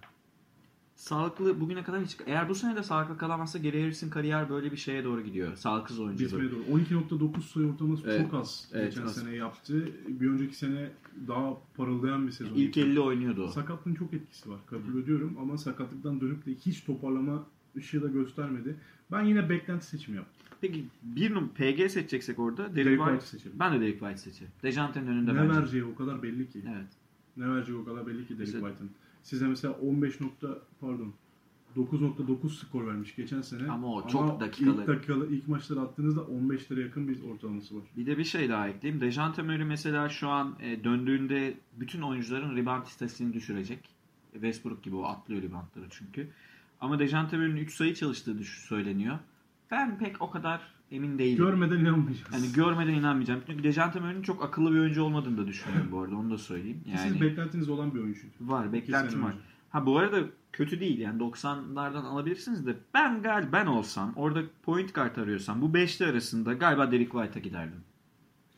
[0.96, 4.78] Sağlıklı bugüne kadar hiç eğer bu sene de sağlıklı kalamazsa Geri Harris'in kariyer böyle bir
[4.78, 5.56] şeye doğru gidiyor.
[5.56, 6.24] Sağlıksız oyuncu.
[6.24, 6.60] Gitmeye doğru.
[6.62, 8.22] 12.9 sayı ortalaması Evet.
[8.22, 9.16] çok az Evet, geçen az.
[9.16, 9.90] sene yaptı.
[10.08, 10.92] Bir önceki sene
[11.28, 12.56] daha parıldayan bir sezon.
[12.56, 13.48] İlk 50 oynuyordu o.
[13.48, 14.60] Sakatlığın çok etkisi var.
[14.66, 17.44] Kabul ediyorum ama sakatlıktan dönüp de hiç toparlama
[17.78, 18.76] ışığı da göstermedi.
[19.12, 20.39] Ben yine beklenti seçimi yaptım.
[20.62, 23.26] Peki bir num PG seçeceksek orada Derek, Derek White.
[23.26, 23.60] Seçelim.
[23.60, 24.52] Ben de Derek White seçerim.
[24.64, 25.60] Dejante'nin önünde Ne bence.
[25.60, 26.62] vereceği o kadar belli ki.
[26.68, 26.88] Evet.
[27.38, 28.90] Ne vereceği o kadar belli ki Derek Mesela- White'ın.
[29.24, 30.48] Size mesela 15 nokta
[30.82, 31.14] pardon
[31.76, 33.72] 9.9 skor vermiş geçen sene.
[33.72, 34.82] Ama o çok dakikalı.
[34.82, 37.84] İlk dakikalı ilk maçları attığınızda 15 lira yakın bir ortalaması var.
[37.98, 39.02] Bir de bir şey daha ekleyeyim.
[39.02, 43.80] Dejante Murray mesela şu an e, döndüğünde bütün oyuncuların rebound istatistiğini düşürecek.
[44.34, 46.28] Westbrook gibi o atlıyor reboundları çünkü.
[46.82, 49.20] Ama Dejante Murray'nin 3 sayı çalıştığı söyleniyor.
[49.72, 51.38] Ben pek o kadar emin değilim.
[51.46, 52.34] Görmeden inanmayacağız.
[52.34, 53.42] yani görmeden inanmayacağım.
[53.48, 56.16] Çünkü Dejante Murray'nin çok akıllı bir oyuncu olmadığını da düşünüyorum bu arada.
[56.16, 56.84] Onu da söyleyeyim.
[56.84, 58.34] Ki Siz Yani beklentiniz olan bir oyuncuydu.
[58.42, 59.34] var, beklentim var.
[59.70, 60.20] Ha bu arada
[60.54, 65.74] kötü değil yani 90'lardan alabilirsiniz de ben gal ben olsam orada point guard arıyorsam bu
[65.74, 67.80] beşli arasında galiba Derek White'a giderdim.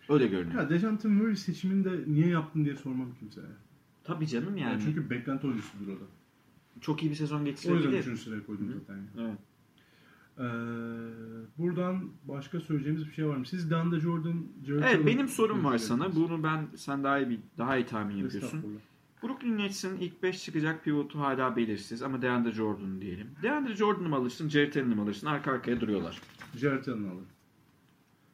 [0.09, 0.61] Öyle görünüyor.
[0.63, 3.45] Ya Dejante Murray seçimini de niye yaptın diye sormam kimseye.
[4.03, 4.71] Tabii canım yani.
[4.71, 6.03] Yani çünkü beklenti oyuncusudur o da.
[6.81, 7.99] çok iyi bir sezon O yüzden geçirebilir.
[7.99, 8.73] üçüncü sıraya koydum hı.
[8.79, 9.07] zaten.
[9.19, 9.37] Evet.
[10.37, 10.43] Ee,
[11.57, 13.45] buradan başka söyleyeceğimiz bir şey var mı?
[13.45, 16.15] Siz Danda Jordan, Jared Evet benim sorum var sana.
[16.15, 18.79] Bunu ben sen daha iyi bir daha iyi tahmin yapıyorsun.
[19.23, 23.27] Brooklyn Nets'in ilk 5 çıkacak pivotu hala belirsiz ama DeAndre Jordan diyelim.
[23.43, 25.27] DeAndre Jordan'ı mı alırsın, Jared Allen'ı mı alırsın?
[25.27, 26.21] Arka arkaya duruyorlar.
[26.57, 27.25] Jared Allen'ı alın.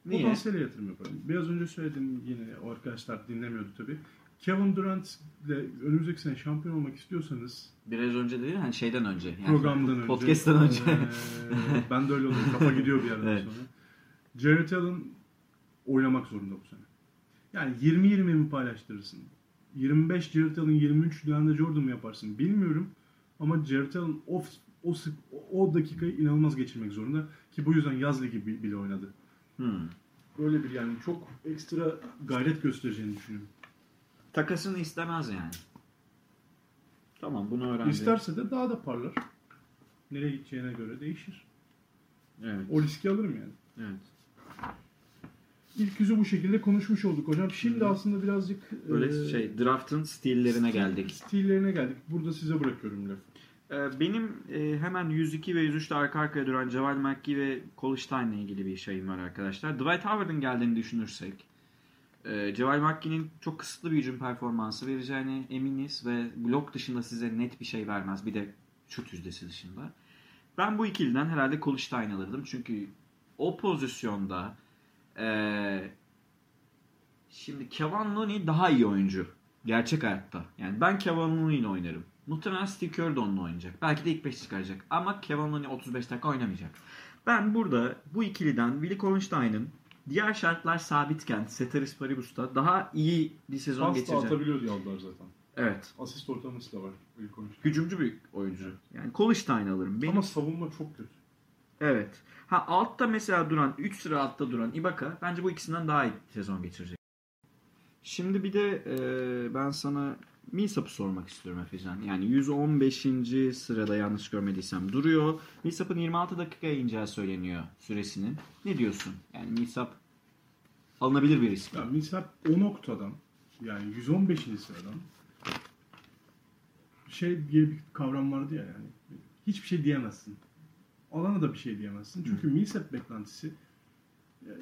[0.05, 0.21] Niye?
[0.21, 1.21] Potansiyele yatırım yaparım.
[1.23, 3.97] Biraz önce söyledim yine o arkadaşlar dinlemiyordu tabii.
[4.39, 9.29] Kevin Durant ile önümüzdeki sene şampiyon olmak istiyorsanız Biraz önce değil hani şeyden önce.
[9.29, 10.07] Yani programdan önce.
[10.07, 10.79] Podcast'tan önce.
[10.87, 12.41] eee, ben de öyle oluyor.
[12.51, 13.43] Kafa gidiyor bir yerden Evet.
[13.43, 13.67] sonra.
[14.37, 15.03] Jared Allen
[15.85, 16.79] oynamak zorunda bu sene.
[17.53, 19.19] Yani 20-20 mi paylaştırırsın?
[19.75, 22.89] 25 Jared Allen, 23 DeAndre Jordan mı yaparsın bilmiyorum.
[23.39, 24.43] Ama Jared Allen o,
[24.83, 25.17] o, sık-
[25.51, 27.27] o dakikayı inanılmaz geçirmek zorunda.
[27.51, 29.13] Ki bu yüzden yaz ligi bi- bile oynadı.
[29.57, 29.79] Hmm.
[30.37, 31.95] Böyle bir yani çok ekstra
[32.27, 33.49] gayret göstereceğini düşünüyorum.
[34.37, 35.51] Takasını istemez yani.
[37.21, 37.89] Tamam bunu öğrendim.
[37.89, 39.13] İsterse de daha da parlar.
[40.11, 41.43] Nereye gideceğine göre değişir.
[42.43, 42.65] Evet.
[42.71, 43.87] O riski alırım yani.
[43.89, 43.99] evet.
[45.77, 47.51] ilk yüzü bu şekilde konuşmuş olduk hocam.
[47.51, 51.11] Şimdi aslında birazcık Böyle e, şey draft'ın stillerine stil- geldik.
[51.11, 51.97] Stillerine geldik.
[52.07, 53.21] Burada size bırakıyorum lafı.
[53.71, 58.33] Ee, Benim e, hemen 102 ve 103'te arka arkaya duran Javal McGee ve Cole Stein'le
[58.33, 59.73] ilgili bir şeyim var arkadaşlar.
[59.73, 61.33] Dwight Howard'ın geldiğini düşünürsek
[62.27, 67.59] e, Javal McGee'nin çok kısıtlı bir hücum performansı vereceğine eminiz ve blok dışında size net
[67.59, 68.25] bir şey vermez.
[68.25, 68.53] Bir de
[68.87, 69.93] şut yüzdesi dışında.
[70.57, 72.43] Ben bu ikiliden herhalde Stein alırdım.
[72.43, 72.87] Çünkü
[73.37, 74.55] o pozisyonda
[75.17, 75.89] e,
[77.29, 79.27] şimdi Kevin Looney daha iyi oyuncu.
[79.65, 80.45] Gerçek hayatta.
[80.57, 82.03] Yani ben Kevin Looney ile oynarım.
[82.27, 83.81] Muhtemelen Steve Kerr de onunla oynayacak.
[83.81, 84.85] Belki de ilk 5 çıkaracak.
[84.89, 86.71] Ama Kevin Looney 35 dakika oynamayacak.
[87.27, 89.69] Ben burada bu ikiliden Willi Kollenstein'ın
[90.09, 94.25] diğer şartlar sabitken Ceteris Paribus'ta daha iyi bir sezon Pas da geçirecek.
[94.25, 95.27] atabiliyor diyorlar zaten.
[95.57, 95.93] Evet.
[95.99, 96.91] Asist ortalaması da var.
[97.19, 97.65] ilk.
[97.65, 98.71] Hücumcu bir oyuncu.
[98.93, 100.01] Yani Kollenstein alırım.
[100.01, 101.09] Benim Ama savunma çok kötü.
[101.81, 102.09] Evet.
[102.47, 106.63] Ha altta mesela duran, 3 sıra altta duran Ibaka bence bu ikisinden daha iyi sezon
[106.63, 106.97] geçirecek.
[108.03, 110.15] Şimdi bir de e, ben sana
[110.51, 112.01] Millsap'ı sormak istiyorum Efecan.
[112.01, 113.05] Yani 115.
[113.53, 115.39] sırada yanlış görmediysem duruyor.
[115.63, 118.35] Millsap'ın 26 dakikaya ineceği söyleniyor süresinin.
[118.65, 119.13] Ne diyorsun?
[119.33, 119.95] Yani Millsap
[121.01, 121.73] alınabilir bir risk.
[121.73, 123.13] Ya Millsap o noktadan
[123.61, 124.39] yani 115.
[124.39, 124.93] sıradan
[127.09, 128.85] şey diye bir kavram vardı ya yani
[129.47, 130.37] hiçbir şey diyemezsin.
[131.11, 132.23] Alana da bir şey diyemezsin.
[132.23, 133.53] Çünkü Millsap beklentisi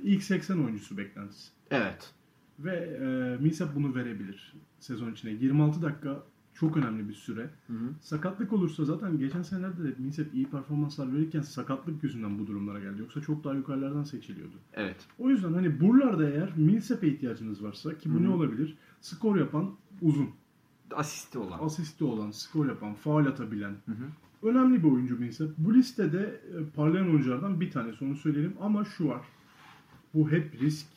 [0.04, 1.50] ilk 80 oyuncusu beklentisi.
[1.72, 2.14] Evet.
[2.60, 5.32] Ve e, Millsap bunu verebilir sezon içine.
[5.32, 7.50] 26 dakika çok önemli bir süre.
[7.68, 7.90] Hı hı.
[8.02, 13.02] Sakatlık olursa zaten geçen senelerde de Millsap iyi performanslar verirken sakatlık yüzünden bu durumlara geldi.
[13.02, 14.56] Yoksa çok daha yukarılardan seçiliyordu.
[14.74, 14.96] Evet.
[15.20, 18.24] O yüzden hani buralarda eğer Millsap'e ihtiyacınız varsa ki bu Hı hı.
[18.24, 18.78] ne olabilir?
[19.02, 20.30] Skor yapan uzun,
[20.96, 21.60] Asisti olan.
[21.62, 23.72] asisti olan, skor yapan, faul atabilen.
[23.86, 24.06] Hı hı.
[24.50, 25.50] Önemli bir oyuncu Millsap.
[25.58, 29.22] Bu listede e, parlayan oyunculardan bir tanesi onu söyleyelim ama şu var.
[30.14, 30.88] Bu hep risk.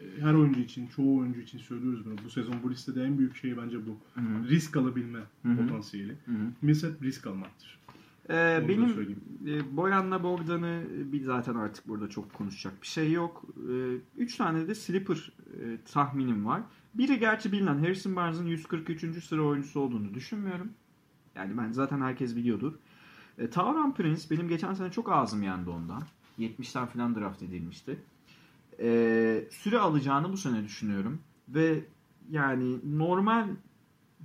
[0.00, 2.14] E, Her oyuncu için, çoğu oyuncu için söylüyoruz bunu.
[2.24, 3.96] Bu sezon bu listede en büyük şey bence bu.
[4.14, 4.48] Hı hı.
[4.48, 5.56] Risk alabilme Hı hı.
[5.56, 6.12] potansiyeli.
[6.12, 6.36] Hı hı.
[6.62, 7.80] Millsap risk almaktır.
[8.28, 10.82] Ee, Onu benim e, Boyan'la Bogdan'ı
[11.12, 13.44] bir zaten artık burada çok konuşacak bir şey yok.
[13.70, 15.32] Ee, üç tane de sleeper
[15.62, 16.62] e, tahminim var.
[16.94, 19.24] Biri gerçi bilinen Harrison Barnes'ın 143.
[19.24, 20.68] sıra oyuncusu olduğunu düşünmüyorum.
[21.34, 22.72] Yani ben zaten herkes biliyordur.
[23.38, 26.02] E, Tauran Prince benim geçen sene çok ağzım yandı ondan.
[26.38, 27.98] 70'ten falan draft edilmişti.
[28.80, 31.20] E, süre alacağını bu sene düşünüyorum.
[31.48, 31.84] Ve
[32.30, 33.48] yani normal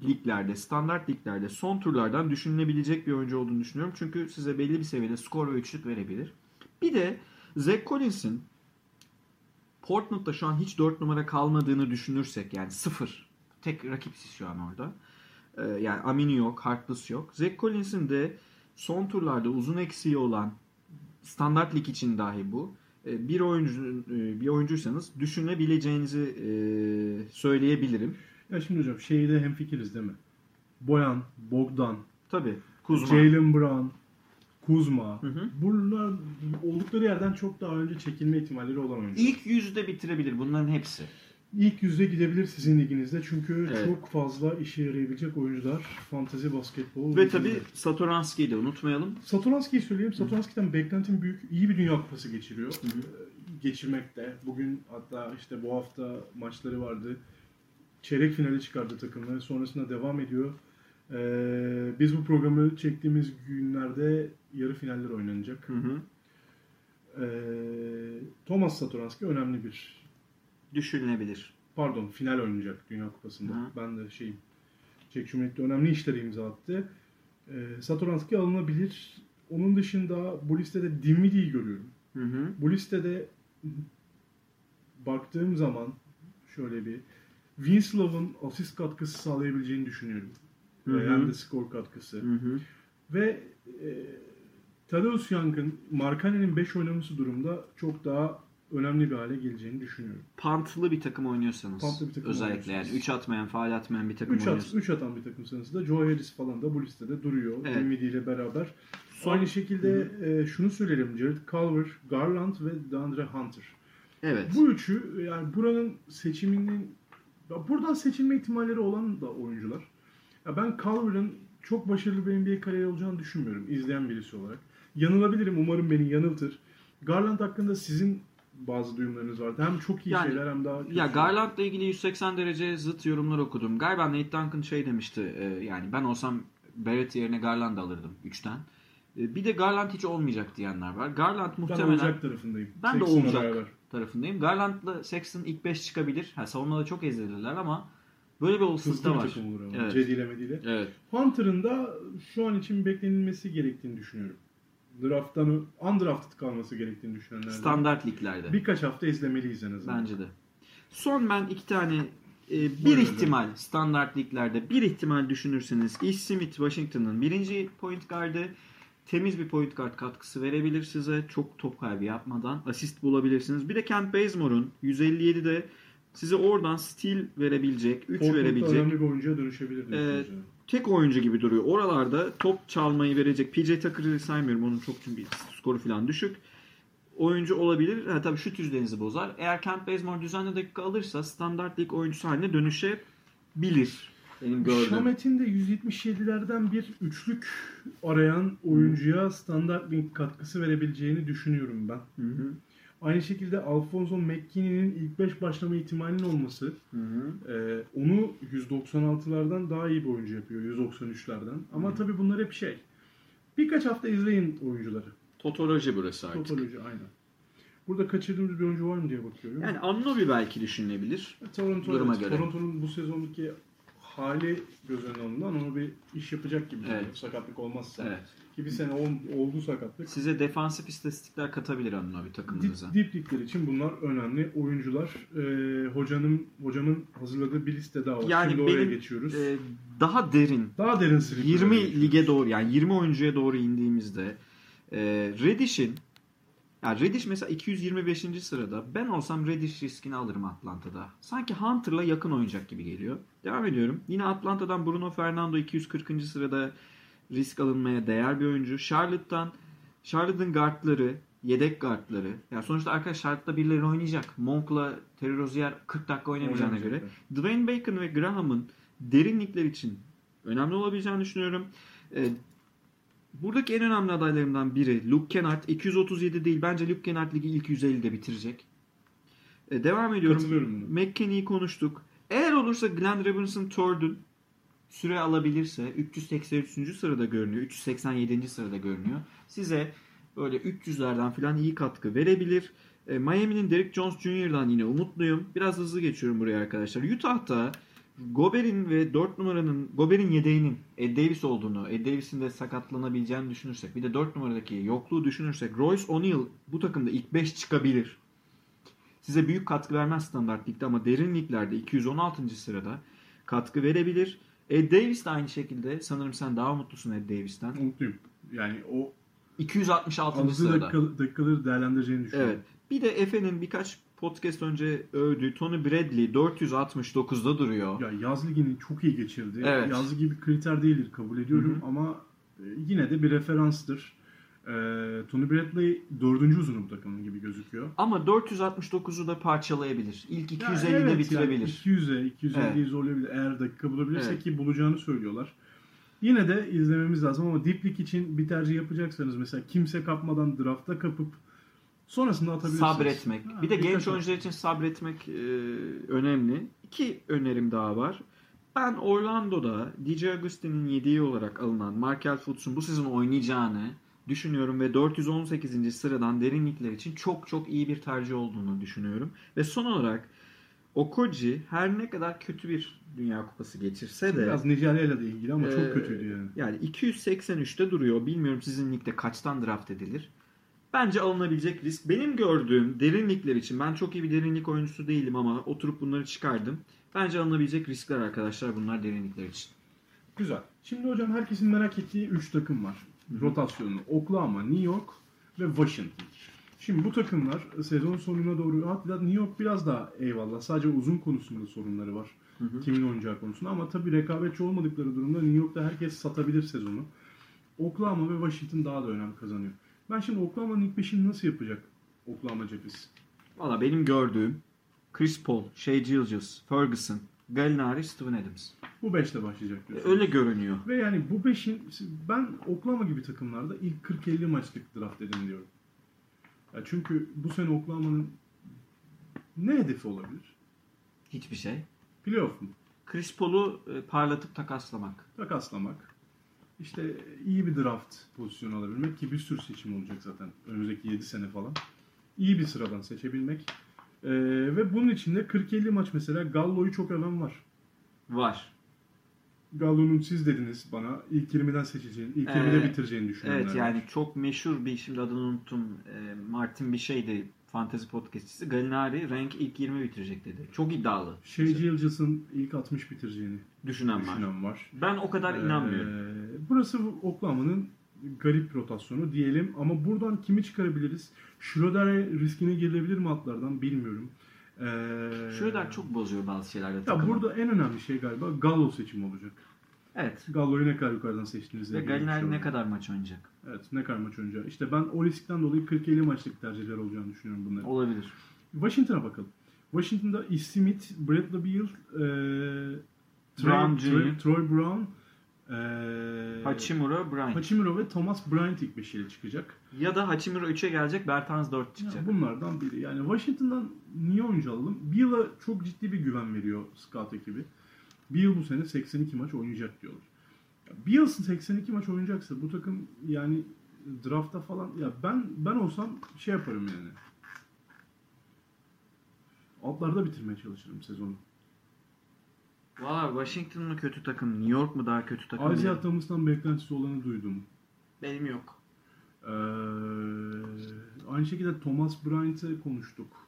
[0.04, 3.94] liglerde, standart liglerde son turlardan düşünülebilecek bir oyuncu olduğunu düşünüyorum.
[3.98, 6.34] Çünkü size belli bir seviyede skor ve üçlük verebilir.
[6.82, 7.20] Bir de
[7.58, 8.44] Zach Collins'in
[9.82, 13.30] Portland'da şu an hiç 4 numara kalmadığını düşünürsek yani sıfır.
[13.62, 14.94] Tek rakipsiz şu an orada.
[15.58, 17.34] Ee, yani Amini yok, Harkless yok.
[17.34, 18.38] Zach Collins'in de
[18.76, 20.54] son turlarda uzun eksiği olan
[21.22, 22.76] standart lig için dahi bu.
[23.06, 26.48] Ee, Bir oyuncu e, bir oyuncuysanız düşünebileceğinizi e,
[27.32, 28.16] söyleyebilirim.
[28.52, 30.16] Ya şimdi hocam şeyde hemfikiriz değil mi?
[30.82, 31.98] Boyan, Bogdan,
[32.30, 32.56] Tabii.
[32.84, 33.08] Kuzma.
[33.08, 33.86] Jalen Brown,
[34.66, 35.22] Kuzma.
[35.24, 35.50] Hı hı.
[35.62, 36.14] Bunlar
[36.64, 39.28] oldukları yerden çok daha önce çekilme ihtimalleri olan oyuncular.
[39.28, 41.04] İlk yüzde bitirebilir bunların hepsi.
[41.58, 43.86] İlk yüzde gidebilir sizin liginizde çünkü Evet.
[43.86, 47.16] çok fazla işe yarayabilecek oyuncular fantezi basketbol.
[47.18, 49.16] Ve tabii Satoranski'yi de unutmayalım.
[49.24, 50.14] Satoranski'yi söyleyeyim.
[50.14, 51.42] Satoranski'den beklentim büyük.
[51.52, 52.74] İyi bir Dünya Kupası geçiriyor.
[52.74, 53.02] Hı hı.
[53.02, 54.34] Ee, Geçirmekte.
[54.46, 57.18] Bugün hatta işte bu hafta maçları vardı.
[58.02, 59.42] Çeyrek finale çıkardı takımları.
[59.42, 60.54] Sonrasında devam ediyor.
[61.14, 65.70] Ee, biz bu programı çektiğimiz günlerde yarı finaller oynanacak.
[65.70, 66.02] Hı hı.
[67.22, 67.26] Ee,
[68.46, 70.05] Thomas Satoranski önemli bir
[70.76, 71.54] Düşünülebilir.
[71.76, 73.54] pardon final oynayacak Dünya Kupası'nda.
[73.54, 73.70] Hı.
[73.76, 74.38] Ben de şeyim
[75.10, 76.90] Çek Cumhuriyeti önemli işlere imza attı.
[77.48, 79.18] Ee, Satoranski alınabilir.
[79.50, 81.88] Onun dışında bu listede Dinwiddie'yi görüyorum.
[82.14, 82.54] Hı hı.
[82.62, 83.30] Bu listede
[85.06, 85.94] baktığım zaman
[86.56, 87.00] şöyle bir
[87.56, 90.30] Winslow'un asist katkısı sağlayabileceğini düşünüyorum.
[90.86, 92.22] Hı hem de skor katkısı.
[92.22, 92.60] Hı hı.
[93.14, 93.44] Ve
[93.82, 94.06] e,
[94.88, 98.44] Tadeusz Young'ın Markkanen'in 5 oynaması durumda çok daha
[98.76, 100.22] önemli bir hale geleceğini düşünüyorum.
[100.38, 101.82] Pantlı bir takım oynuyorsanız.
[101.82, 102.98] Pantlı bir takım özellikle yani oynuyorsanız.
[102.98, 106.34] 3 atmayan, faal atmayan bir takım 3 at, üç atan bir takımsanız da Joe Harris
[106.36, 107.58] falan da bu listede duruyor.
[107.66, 107.76] Evet.
[107.76, 108.68] Dinwiddie ile beraber.
[109.10, 111.18] Son- Aynı şekilde e, şunu söylerim.
[111.18, 113.64] Jared Culver, Garland ve DeAndre Hunter.
[114.24, 114.48] Evet.
[114.56, 116.96] Bu üçü yani buranın seçiminin
[117.50, 119.84] buradan seçilme ihtimalleri olan da oyuncular.
[120.46, 124.60] Ya ben Culver'ın çok başarılı bir NBA kariyeri olacağını düşünmüyorum izleyen birisi olarak.
[124.96, 126.60] Yanılabilirim umarım beni yanıltır.
[127.02, 128.22] Garland hakkında sizin
[128.68, 129.64] bazı duyumlarınız vardı.
[129.70, 131.06] Hem çok iyi Yani- şeyler hem daha kötü Ya.
[131.08, 133.78] Garland'la ilgili 180 derece zıt yorumlar okudum.
[133.80, 135.34] Galiba Nate Duncan şey demişti.
[135.38, 136.42] e, yani ben olsam
[136.76, 138.58] Barrett yerine Garland alırdım 3'ten.
[139.18, 141.08] E, Bir de Garland hiç olmayacak diyenler var.
[141.08, 142.70] Garland Ben muhtemelen olacak tarafındayım.
[142.84, 143.64] Ben de Sexton'la olacak beraber.
[143.92, 144.40] tarafındayım.
[144.40, 146.32] Garland'la Sexton ilk 5 çıkabilir.
[146.36, 147.88] Ha, savunmada çok ezilirler ama
[148.42, 149.28] böyle bir olasılık da var.
[149.28, 149.78] takım olur ama.
[149.78, 149.94] Evet.
[149.94, 150.62] Cediyle mediyle.
[150.66, 150.88] Evet.
[151.12, 151.90] Hunter'ın da
[152.34, 154.36] şu an için beklenilmesi gerektiğini düşünüyorum.
[155.04, 157.52] Draft'tan undrafted kalması gerektiğini düşünenlerden.
[157.52, 158.54] Standart liglerde.
[158.54, 160.00] Birkaç hafta izlemeliyiz en azından.
[160.00, 160.26] Bence de.
[160.90, 161.96] Son ben iki tane
[162.52, 168.48] e, bir Buyurun ihtimal standart liglerde bir ihtimal düşünürseniz Ish Smith Washington'ın birinci point guard'ı
[169.06, 171.26] temiz bir point guard katkısı verebilir size.
[171.30, 173.70] Çok top kaybı yapmadan asist bulabilirsiniz.
[173.70, 175.66] Bir de Kent Bazemore'un 157'de
[176.14, 180.26] size oradan steal verebilecek, 3 Portland'da verebilecek önemli bir oyuncuya dönüşebilir yani.
[180.68, 181.64] Tek oyuncu gibi duruyor.
[181.64, 183.54] Oralarda top çalmayı verecek.
[183.54, 184.64] PJ Tucker'ı saymıyorum.
[184.64, 185.24] Onun çok çünkü
[185.58, 186.36] skoru falan düşük.
[187.18, 188.08] Oyuncu olabilir.
[188.08, 189.32] Ha, tabii şut yüzdenizi bozar.
[189.38, 194.16] Eğer Kent Bazemore düzenli dakika alırsa standart lig oyuncusu haline dönüşebilir.
[194.42, 194.90] Benim gördüğüm.
[194.90, 197.48] Şamet'in de 177'lerden bir üçlük
[198.04, 202.00] arayan oyuncuya standart bir katkısı verebileceğini düşünüyorum ben.
[202.24, 202.54] Hı hı.
[203.02, 207.52] Aynı şekilde Alfonso McKinney'nin ilk 5 başlama ihtimalinin olması Hı hı.
[207.52, 211.60] e, onu 196'lardan daha iyi bir oyuncu yapıyor 193'lerden.
[211.74, 212.78] Ama tabii bunlar hep şey.
[213.58, 215.10] Birkaç hafta izleyin oyuncuları.
[215.40, 216.48] Totoloji burası artık.
[216.48, 217.08] Totoloji aynen.
[217.88, 219.62] Burada kaçırdığımız bir oyuncu var mı diye bakıyorum.
[219.62, 221.38] Yani Annobi belki düşünülebilir.
[221.56, 222.38] Toronto, duruma evet, göre.
[222.38, 223.52] Toronto'nun bu sezondaki
[224.18, 226.82] hali göz önüne alındığından ona bir iş yapacak gibi.
[226.90, 227.00] Evet.
[227.02, 228.04] duruyor, Sakatlık olmazsa.
[228.08, 228.20] Evet.
[228.56, 230.10] Ki bir sene ol- oldu sakatlık.
[230.10, 232.94] Size defansif istatistikler katabilir Annobi takımınıza.
[232.94, 235.10] Dip, dip ligler için bunlar önemli oyuncular.
[235.38, 238.24] Ee, hocanın hocamın hazırladığı bir liste daha var.
[238.30, 239.36] Yani Şimdi oraya benim geçiyoruz.
[239.36, 239.58] e,
[240.00, 242.02] daha derin daha derin sleeper'lara 20 geçiyoruz.
[242.04, 244.36] lige doğru yani 20 oyuncuya doğru indiğimizde
[244.92, 245.00] e,
[245.44, 245.96] Reddish'in
[246.84, 248.26] yani Reddish mesela 225.
[248.42, 248.84] sırada.
[248.96, 251.10] Ben olsam Reddish riskini alırım Atlanta'da.
[251.22, 253.18] Sanki Hunter'la yakın oynayacak gibi geliyor.
[253.44, 254.02] Devam ediyorum.
[254.08, 256.24] Yine Atlanta'dan Bruno Fernando 240.
[256.24, 256.72] sırada
[257.32, 258.78] risk alınmaya değer bir oyuncu.
[258.78, 259.52] Charlotte'dan
[260.04, 262.32] Charlotte'ın guardları, yedek guardları.
[262.52, 264.38] Yani sonuçta arkadaş Charlotte'da birileri oynayacak.
[264.38, 267.04] Monk'la Terry Rozier 40 dakika oynamayacağına göre.
[267.36, 268.70] Dwayne Bacon ve Graham'ın
[269.00, 270.00] derinlikler için
[270.46, 271.68] önemli olabileceğini düşünüyorum.
[272.16, 272.30] Ee,
[273.42, 275.64] buradaki en önemli adaylarımdan biri Luke Kennard.
[275.68, 276.62] 237 değil.
[276.62, 278.66] Bence Luke Kennard ligi ilk 150'de bitirecek.
[279.72, 280.86] Ee, devam ediyorum.
[280.90, 282.02] McKinney'i konuştuk.
[282.30, 284.18] Eğer olursa Glenn Robinson Thornton
[284.90, 286.96] süre alabilirse 383.
[286.96, 287.64] sırada görünüyor.
[287.64, 288.50] 387.
[288.50, 289.20] sırada görünüyor.
[289.48, 289.94] Size
[290.38, 292.74] böyle 300'lerden falan iyi katkı verebilir.
[293.08, 295.48] E, Miami'nin Derrick Jones Jr.'dan yine umutluyum.
[295.56, 297.04] Biraz hızlı geçiyorum buraya arkadaşlar.
[297.04, 297.72] Utah'ta
[298.32, 304.04] Gober'in ve 4 numaranın Gober'in yedeğinin Ed Davis olduğunu, Ed Davis'in de sakatlanabileceğini düşünürsek, bir
[304.04, 308.18] de 4 numaradaki yokluğu düşünürsek Royce O'Neal bu takımda ilk 5 çıkabilir.
[309.22, 312.50] Size büyük katkı vermez standart ligde ama derin liglerde 216.
[312.50, 313.00] sırada
[313.46, 314.40] katkı verebilir.
[314.70, 316.00] Ed Davis de aynı şekilde.
[316.00, 317.84] Sanırım sen daha mutlusun Ed Davis'ten.
[317.84, 318.16] Mutluyum.
[318.54, 319.14] Yani o
[319.58, 320.40] 266.
[320.42, 320.82] aldığı sırada.
[320.82, 322.54] dakika, dakikaları değerlendireceğini düşünüyorum.
[322.56, 322.66] Evet.
[322.92, 328.02] Bir de Efe'nin birkaç podcast önce övdüğü Tony Bradley 469'da duruyor.
[328.02, 329.62] Ya yaz ligini çok iyi geçirdi.
[329.66, 329.92] Evet.
[329.92, 331.90] Yaz ligi bir kriter değildir kabul ediyorum Hı hı.
[331.90, 332.16] ama
[332.60, 334.14] e, yine de bir referanstır.
[334.68, 337.88] Ee, Tony Bradley dördüncü uzunu bu takımın gibi gözüküyor.
[337.98, 340.26] Ama 469'u da parçalayabilir.
[340.30, 341.60] İlk Ya 250'de evet, bitirebilir.
[341.86, 342.88] Yani 200'e, 250'yi Evet.
[342.88, 343.30] zorlayabilir.
[343.30, 344.44] Eğer dakika bulabilirse Evet.
[344.44, 345.54] ki bulacağını söylüyorlar.
[346.22, 351.28] Yine de izlememiz lazım ama League için bir tercih yapacaksanız mesela kimse kapmadan drafta kapıp
[352.08, 352.80] sonrasında atabilirsiniz.
[352.92, 353.46] Sabretmek.
[353.46, 355.32] Ha, bir de genç oyuncular için sabretmek e,
[356.08, 356.68] önemli.
[356.84, 358.22] İki önerim daha var.
[358.76, 363.90] Ben Orlando'da DJ Agustin'in yediği olarak alınan Markel Fultz'un bu sezon oynayacağını
[364.28, 365.96] düşünüyorum ve 418.
[365.96, 369.32] sıradan derinlikler için çok çok iyi bir tercih olduğunu düşünüyorum.
[369.58, 370.30] Ve son olarak
[370.96, 375.68] Okoji her ne kadar kötü bir Dünya Kupası geçirse de Biraz Nijerya'yla da ilgili ama
[375.68, 376.48] Ee, çok kötüydü yani.
[376.56, 378.26] yani 283'te duruyor.
[378.26, 380.30] Bilmiyorum sizin ligde kaçtan draft edilir.
[380.96, 382.10] Bence alınabilecek risk.
[382.10, 386.80] Benim gördüğüm derinlikler için ben çok iyi bir derinlik oyuncusu değilim ama oturup bunları çıkardım.
[387.16, 389.70] Bence alınabilecek riskler arkadaşlar bunlar derinlikler için.
[390.36, 390.62] Güzel.
[390.84, 392.98] Şimdi hocam herkesin merak ettiği 3 takım var.
[393.42, 394.00] Rotasyonu.
[394.08, 395.10] Oklahoma, New York
[395.60, 396.26] ve Washington.
[396.80, 400.62] Şimdi bu takımlar sezon sonuna doğru hatta New York biraz daha eyvallah.
[400.62, 402.30] Sadece uzun konusunda sorunları var.
[402.84, 407.06] Kimin oynayacağı konusunda ama tabii rekabetçi olmadıkları durumda New York'ta herkes satabilir sezonu.
[407.78, 409.74] Oklahoma ve Washington daha da önem kazanıyor.
[410.10, 411.84] Ben şimdi Oklahoma'nın ilk beşini nasıl yapacak
[412.28, 413.08] Oklahoma cephesi?
[413.58, 414.62] Valla benim gördüğüm
[415.14, 418.72] Chris Paul, Shea Gilgeous, Ferguson, Gallinari, Steven Adams.
[419.02, 420.10] Bu beşle başlayacak diyorsun.
[420.10, 420.78] Öyle görünüyor.
[420.88, 421.90] Ve yani bu beşin
[422.30, 425.68] ben Oklahoma gibi takımlarda ilk 40-50 maçlık draft edin diyorum.
[426.74, 428.28] Ya çünkü bu sene Oklahoma'nın
[429.58, 430.56] ne hedefi olabilir?
[431.30, 431.84] Hiçbir şey.
[432.24, 432.70] Playoff mu?
[433.06, 435.26] Chris Paul'u e, parlatıp takaslamak.
[435.38, 436.15] Takaslamak.
[436.80, 437.04] İşte
[437.46, 441.74] iyi bir draft pozisyonu alabilmek ki bir sürü seçim olacak zaten önümüzdeki 7 sene falan.
[442.38, 443.66] İyi bir sıradan seçebilmek.
[444.24, 444.30] Ee,
[444.76, 447.54] ve bunun içinde 40-50 maç mesela Gallo'yu çok öven var.
[448.30, 448.72] Var.
[449.74, 454.08] Gallo'nun siz dediniz bana ilk 20'den seçeceğini, ilk 20'de Ee, bitireceğini düşünenler Evet yani var.
[454.08, 455.88] çok meşhur bir şimdi adını unuttum.
[456.16, 457.46] E, Martin bir şeydi
[457.76, 458.70] fantezi podcastçisi.
[458.70, 460.68] Galinari rank ilk 20 bitirecek dedi.
[460.72, 461.38] Çok iddialı.
[461.44, 464.22] Shea Gilgeous'ın ilk 60 bitireceğini Düşünen var.
[464.22, 464.92] düşünen var.
[465.02, 466.10] Ben o kadar inanmıyorum.
[466.10, 467.90] Ee, burası Oklahoma'nın
[468.40, 471.32] garip rotasyonu diyelim ama buradan kimi çıkarabiliriz?
[471.60, 474.30] Schroeder'e riskine girilebilir mi atlardan bilmiyorum.
[474.80, 474.84] Ee,
[475.60, 477.12] Schroeder çok bozuyor bazı şeylerde.
[477.12, 479.52] Ya burada en önemli şey galiba Gallo seçimi olacak.
[480.16, 480.46] Evet.
[480.50, 483.50] Gallo'yu ne kadar yukarıdan seçtiğinizle Ve bir şey Galinari ne kadar maç oynayacak?
[483.68, 484.68] Evet ne kadar maç oynayacağı.
[484.68, 487.90] İşte ben o riskten dolayı 40-50 maçlık tercihler olacağını düşünüyorum bunların.
[487.90, 488.34] Olabilir.
[488.72, 489.50] Washington'a bakalım.
[489.92, 490.58] Washington'da E.
[490.58, 492.26] Smith, Bradley Beal, e,
[493.64, 494.22] Brown Troy.
[494.22, 495.02] Troy, Troy Brown,
[495.70, 497.56] e, Hachimura, Bryant.
[497.56, 499.74] Hachimura ve Thomas Bryant ilk beşiyle çıkacak.
[500.00, 502.28] Ya da Hachimura 3'e gelecek, Bertans 4 Ya çıkacak.
[502.28, 503.00] bunlardan biri.
[503.00, 503.90] Yani Washington'dan
[504.28, 504.98] niye oyuncu alalım?
[505.02, 507.66] Beal'a çok ciddi bir güven veriyor scout ekibi.
[508.30, 510.24] Beal bu sene 82 maç oynayacak diyorlar.
[510.88, 513.64] Ya Beal 82 maç oynayacaksa bu takım yani
[514.24, 517.10] draftta falan ya ben ben olsam şey yaparım yani.
[519.84, 521.36] Altlarda bitirmeye çalışırım sezonu.
[523.00, 525.74] Valla Washington mı kötü takım, New York mu daha kötü takım?
[525.74, 526.02] Isaiah.
[526.02, 527.64] Thomas'tan beklentisi olanı duydum.
[528.22, 528.76] Benim yok.
[529.44, 529.52] Ee,
[531.30, 533.45] aynı şekilde Thomas Bryant'ı konuştuk.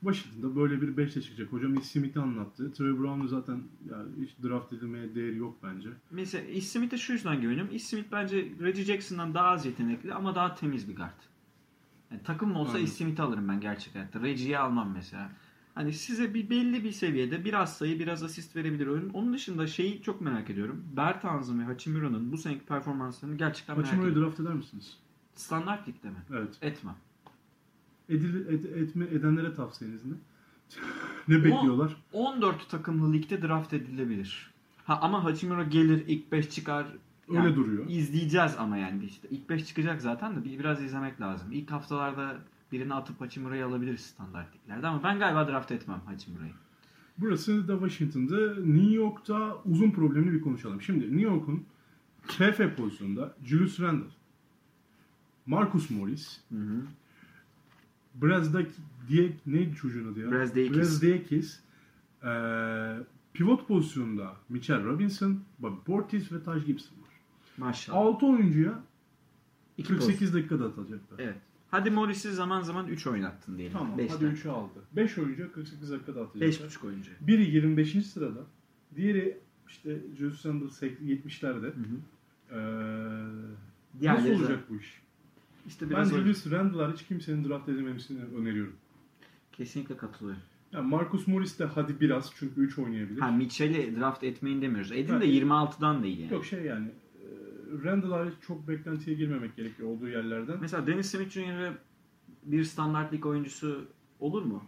[0.00, 1.52] Washington'da böyle bir 5'te çıkacak.
[1.52, 2.72] Hocam Ish Smith'i anlattı.
[2.72, 5.88] Trey Brown'u zaten yani hiç draft edilmeye değeri yok bence.
[6.10, 7.74] Mesela Ish Smith'e şu yüzden güveniyorum.
[7.74, 11.20] Ish Smith bence Reggie Jackson'dan daha az yetenekli ama daha temiz bir guard.
[12.10, 12.78] Yani takım olsa.
[12.78, 14.22] Ish Smith'i alırım ben gerçek hayatta.
[14.22, 15.32] Reggie'yi almam mesela.
[15.74, 19.10] Hani size bir belli bir seviyede biraz sayı biraz asist verebilir oyun.
[19.10, 20.84] Onun dışında şeyi çok merak ediyorum.
[20.96, 24.30] Bertans'ın ve Hachimura'nın bu seneki performanslarını gerçekten merak Hachimura'yı ediyorum.
[24.30, 24.98] draft eder misiniz?
[25.34, 26.16] Standart ligde mi?
[26.30, 26.58] Evet.
[26.62, 26.94] Etmem.
[28.10, 30.14] Edil, ed- etme, edenlere tavsiyeniz ne?
[31.28, 31.96] ne bekliyorlar?
[32.12, 34.50] 14 takımlı ligde draft edilebilir.
[34.84, 36.86] Ha ama Hachimura gelir ilk 5 çıkar.
[37.28, 37.84] Öyle duruyor.
[37.88, 41.52] İzleyeceğiz ama yani işte ilk 5 çıkacak zaten de bir biraz izlemek lazım.
[41.52, 42.36] İlk haftalarda
[42.72, 46.52] birini atıp Hachimura'yı alabiliriz standart liglerde ama ben galiba draft etmem Hachimura'yı.
[47.18, 48.54] Burası da Washington'da.
[48.54, 50.82] New York'ta uzun problemini bir konuşalım.
[50.82, 51.64] Şimdi New York'un
[52.28, 54.04] TF pozisyonunda Julius Randle,
[55.46, 56.82] Marcus Morris, Hı hı.
[58.22, 58.66] Brazdak
[59.08, 60.30] diye neydi çocuğun adı ya?
[60.30, 60.76] Brazdeikis.
[60.78, 61.60] Brazdeikis.
[62.24, 62.96] Ee,
[63.32, 67.10] pivot pozisyonunda Mitchell Robinson, Bobby Portis ve Taj Gibson var.
[67.56, 67.98] Maşallah.
[67.98, 68.82] 6 oyuncuya
[69.78, 71.18] İki 48 dakikada atacaklar.
[71.18, 71.36] Evet.
[71.70, 73.78] Hadi Morris'i zaman zaman 3 oynattın diyelim.
[73.78, 74.16] Tamam Beşten.
[74.16, 74.80] hadi 3'ü aldı.
[74.92, 76.68] 5 oyuncuya 48 dakikada atacaklar.
[76.68, 77.10] 5.5 oyuncu.
[77.20, 78.06] Biri 25.
[78.06, 78.40] sırada.
[78.96, 81.66] Diğeri işte Julius Randle 70'lerde.
[81.66, 81.96] Hı hı.
[82.50, 85.00] Ee, nasıl olacak bu iş?
[85.66, 88.72] İşte Ben biraz o- Julius Randle'lar hiç kimsenin draft edilmemesini öneriyorum.
[89.52, 90.42] kesinlikle katılıyorum.
[90.72, 93.20] Yani Marcus Morris de hadi biraz çünkü 3 oynayabilir.
[93.20, 94.92] Ha Mitchell'i draft etmeyin demiyoruz.
[94.92, 96.32] Edin de 26'dan değil yani.
[96.32, 97.24] Yok şey yani e,
[97.84, 100.56] Randall hariç çok beklentiye girmemek gerekiyor olduğu yerlerden.
[100.60, 101.72] Mesela Dennis Smith Jr.
[102.44, 103.84] bir standart lig oyuncusu
[104.20, 104.62] olur mu?